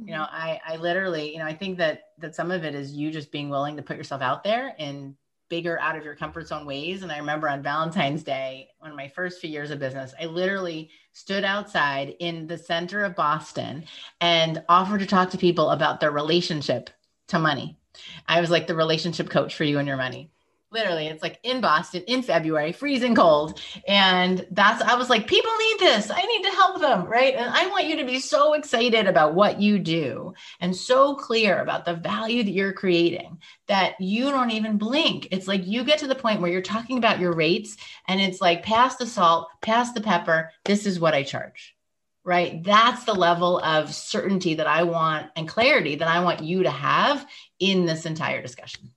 [0.00, 0.20] you mm-hmm.
[0.20, 3.10] know i i literally you know i think that that some of it is you
[3.10, 5.14] just being willing to put yourself out there in
[5.48, 7.02] bigger out of your comfort zone ways.
[7.02, 10.26] And i remember on valentine's day one of my first few years of business i
[10.26, 13.84] literally stood outside in the center of boston
[14.20, 16.90] and offered to talk to people about their relationship
[17.30, 17.76] to money.
[18.28, 20.30] I was like the relationship coach for you and your money
[20.72, 23.60] literally it's like in boston in february freezing cold.
[23.88, 26.10] And that's i was like people need this.
[26.10, 27.34] I need to help them right?
[27.34, 31.60] And i want you to be so excited about what you do and so clear
[31.60, 35.28] about the value that you're creating that you don't even blink.
[35.30, 37.76] It's like you get to the point where you're talking about your rates
[38.08, 40.50] and it's like pass the salt pass the pepper.
[40.64, 41.74] This is what i charge
[42.22, 42.62] right?
[42.62, 46.70] That's the level of certainty that i want and clarity that i want you to
[46.70, 47.26] have
[47.58, 48.90] in this entire discussion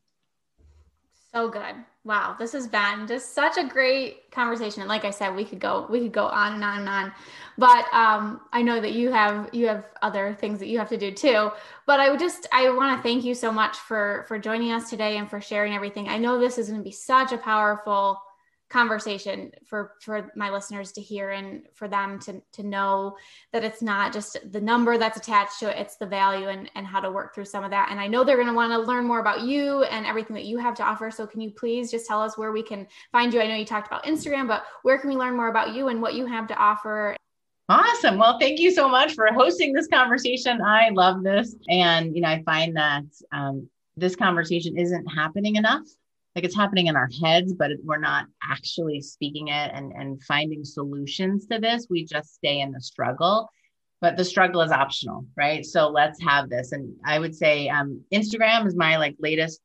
[1.34, 1.76] so good.
[2.06, 4.82] Wow, this has been just such a great conversation.
[4.82, 7.12] And like I said, we could go we could go on and on and on.
[7.58, 10.98] But um, I know that you have you have other things that you have to
[10.98, 11.52] do too.
[11.86, 14.90] But I would just I want to thank you so much for for joining us
[14.90, 16.08] today and for sharing everything.
[16.10, 18.22] I know this is going to be such a powerful
[18.74, 23.15] conversation for for my listeners to hear and for them to to know
[23.51, 26.88] that it's not just the number that's attached to it it's the value and and
[26.88, 28.80] how to work through some of that and i know they're going to want to
[28.80, 31.91] learn more about you and everything that you have to offer so can you please
[31.91, 34.63] just tell us where we can find you i know you talked about instagram but
[34.82, 37.15] where can we learn more about you and what you have to offer
[37.69, 38.17] Awesome.
[38.17, 40.61] Well, thank you so much for hosting this conversation.
[40.61, 41.55] I love this.
[41.69, 45.88] And, you know, I find that um, this conversation isn't happening enough
[46.36, 50.64] like it's happening in our heads but we're not actually speaking it and and finding
[50.64, 51.88] solutions to this.
[51.90, 53.50] We just stay in the struggle
[54.02, 55.66] but the struggle is optional right?
[55.66, 56.72] So let's have this.
[56.72, 59.62] And i would say um, instagram is my like latest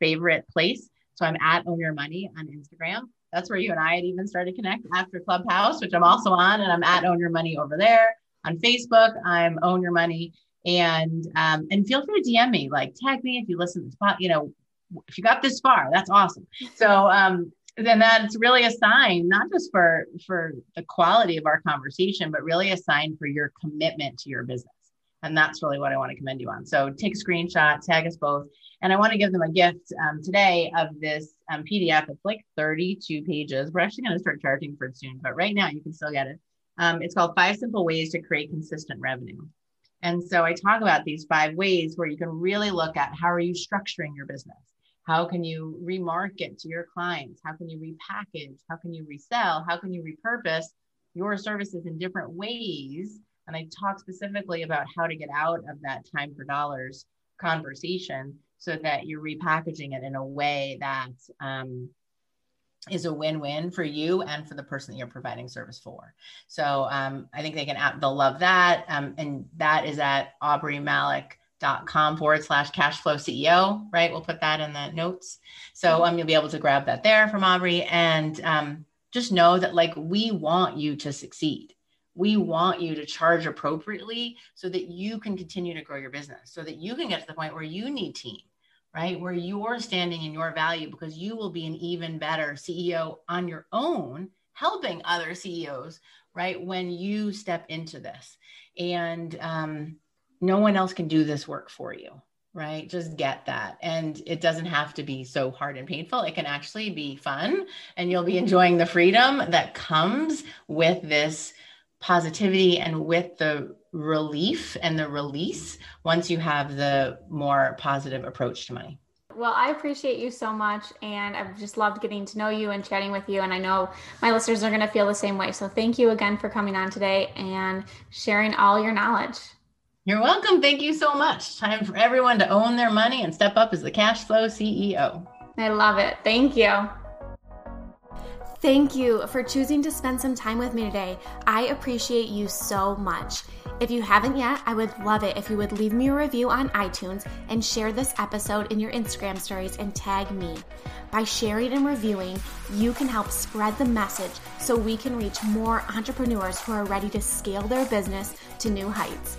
[0.00, 0.88] favorite place.
[1.14, 3.02] So i'm at own your money on instagram.
[3.32, 6.30] That's where you and i had even started to connect after clubhouse which i'm also
[6.30, 9.14] on and i'm at own your money over there on facebook.
[9.24, 10.32] I'm own your money.
[10.66, 13.86] And um, and feel free to dm me like tag me if you listen to
[13.86, 14.50] the spot you know
[15.08, 16.46] if you got this far, that's awesome.
[16.74, 21.60] So um, then that's really a sign, not just for for the quality of our
[21.62, 24.70] conversation, but really a sign for your commitment to your business.
[25.22, 26.66] And that's really what I want to commend you on.
[26.66, 28.46] So take a screenshot, tag us both.
[28.82, 32.10] And I want to give them a gift um, today of this um, PDF.
[32.10, 33.72] It's like 32 pages.
[33.72, 36.12] We're actually going to start charging for it soon, but right now you can still
[36.12, 36.38] get it.
[36.76, 39.38] Um, it's called Five Simple Ways to Create Consistent Revenue.
[40.02, 43.28] And so I talk about these five ways where you can really look at how
[43.28, 44.73] are you structuring your business?
[45.06, 47.40] How can you remarket to your clients?
[47.44, 48.56] How can you repackage?
[48.68, 49.64] How can you resell?
[49.68, 50.66] How can you repurpose
[51.14, 53.18] your services in different ways?
[53.46, 57.04] And I talk specifically about how to get out of that time for dollars
[57.38, 61.90] conversation so that you're repackaging it in a way that um,
[62.90, 66.14] is a win-win for you and for the person that you're providing service for.
[66.46, 70.78] So um, I think they can they'll love that, um, and that is at Aubrey
[70.78, 74.10] Malik dot com forward slash cash flow CEO, right?
[74.10, 75.38] We'll put that in the notes.
[75.72, 79.58] So um, you'll be able to grab that there from Aubrey and um, just know
[79.58, 81.74] that like we want you to succeed.
[82.16, 86.52] We want you to charge appropriately so that you can continue to grow your business,
[86.52, 88.38] so that you can get to the point where you need team,
[88.94, 89.18] right?
[89.18, 93.48] Where you're standing in your value because you will be an even better CEO on
[93.48, 96.00] your own, helping other CEOs,
[96.34, 96.60] right?
[96.60, 98.36] When you step into this.
[98.78, 99.96] And um,
[100.40, 102.10] no one else can do this work for you,
[102.52, 102.88] right?
[102.88, 103.78] Just get that.
[103.82, 106.22] And it doesn't have to be so hard and painful.
[106.22, 107.66] It can actually be fun
[107.96, 111.54] and you'll be enjoying the freedom that comes with this
[112.00, 118.66] positivity and with the relief and the release once you have the more positive approach
[118.66, 118.98] to money.
[119.36, 120.84] Well, I appreciate you so much.
[121.02, 123.40] And I've just loved getting to know you and chatting with you.
[123.40, 123.90] And I know
[124.22, 125.52] my listeners are going to feel the same way.
[125.52, 129.38] So thank you again for coming on today and sharing all your knowledge.
[130.06, 130.60] You're welcome.
[130.60, 131.58] Thank you so much.
[131.58, 135.26] Time for everyone to own their money and step up as the cash flow CEO.
[135.56, 136.18] I love it.
[136.22, 136.90] Thank you.
[138.60, 141.18] Thank you for choosing to spend some time with me today.
[141.46, 143.44] I appreciate you so much.
[143.80, 146.50] If you haven't yet, I would love it if you would leave me a review
[146.50, 150.54] on iTunes and share this episode in your Instagram stories and tag me.
[151.10, 152.38] By sharing and reviewing,
[152.74, 157.08] you can help spread the message so we can reach more entrepreneurs who are ready
[157.10, 159.38] to scale their business to new heights.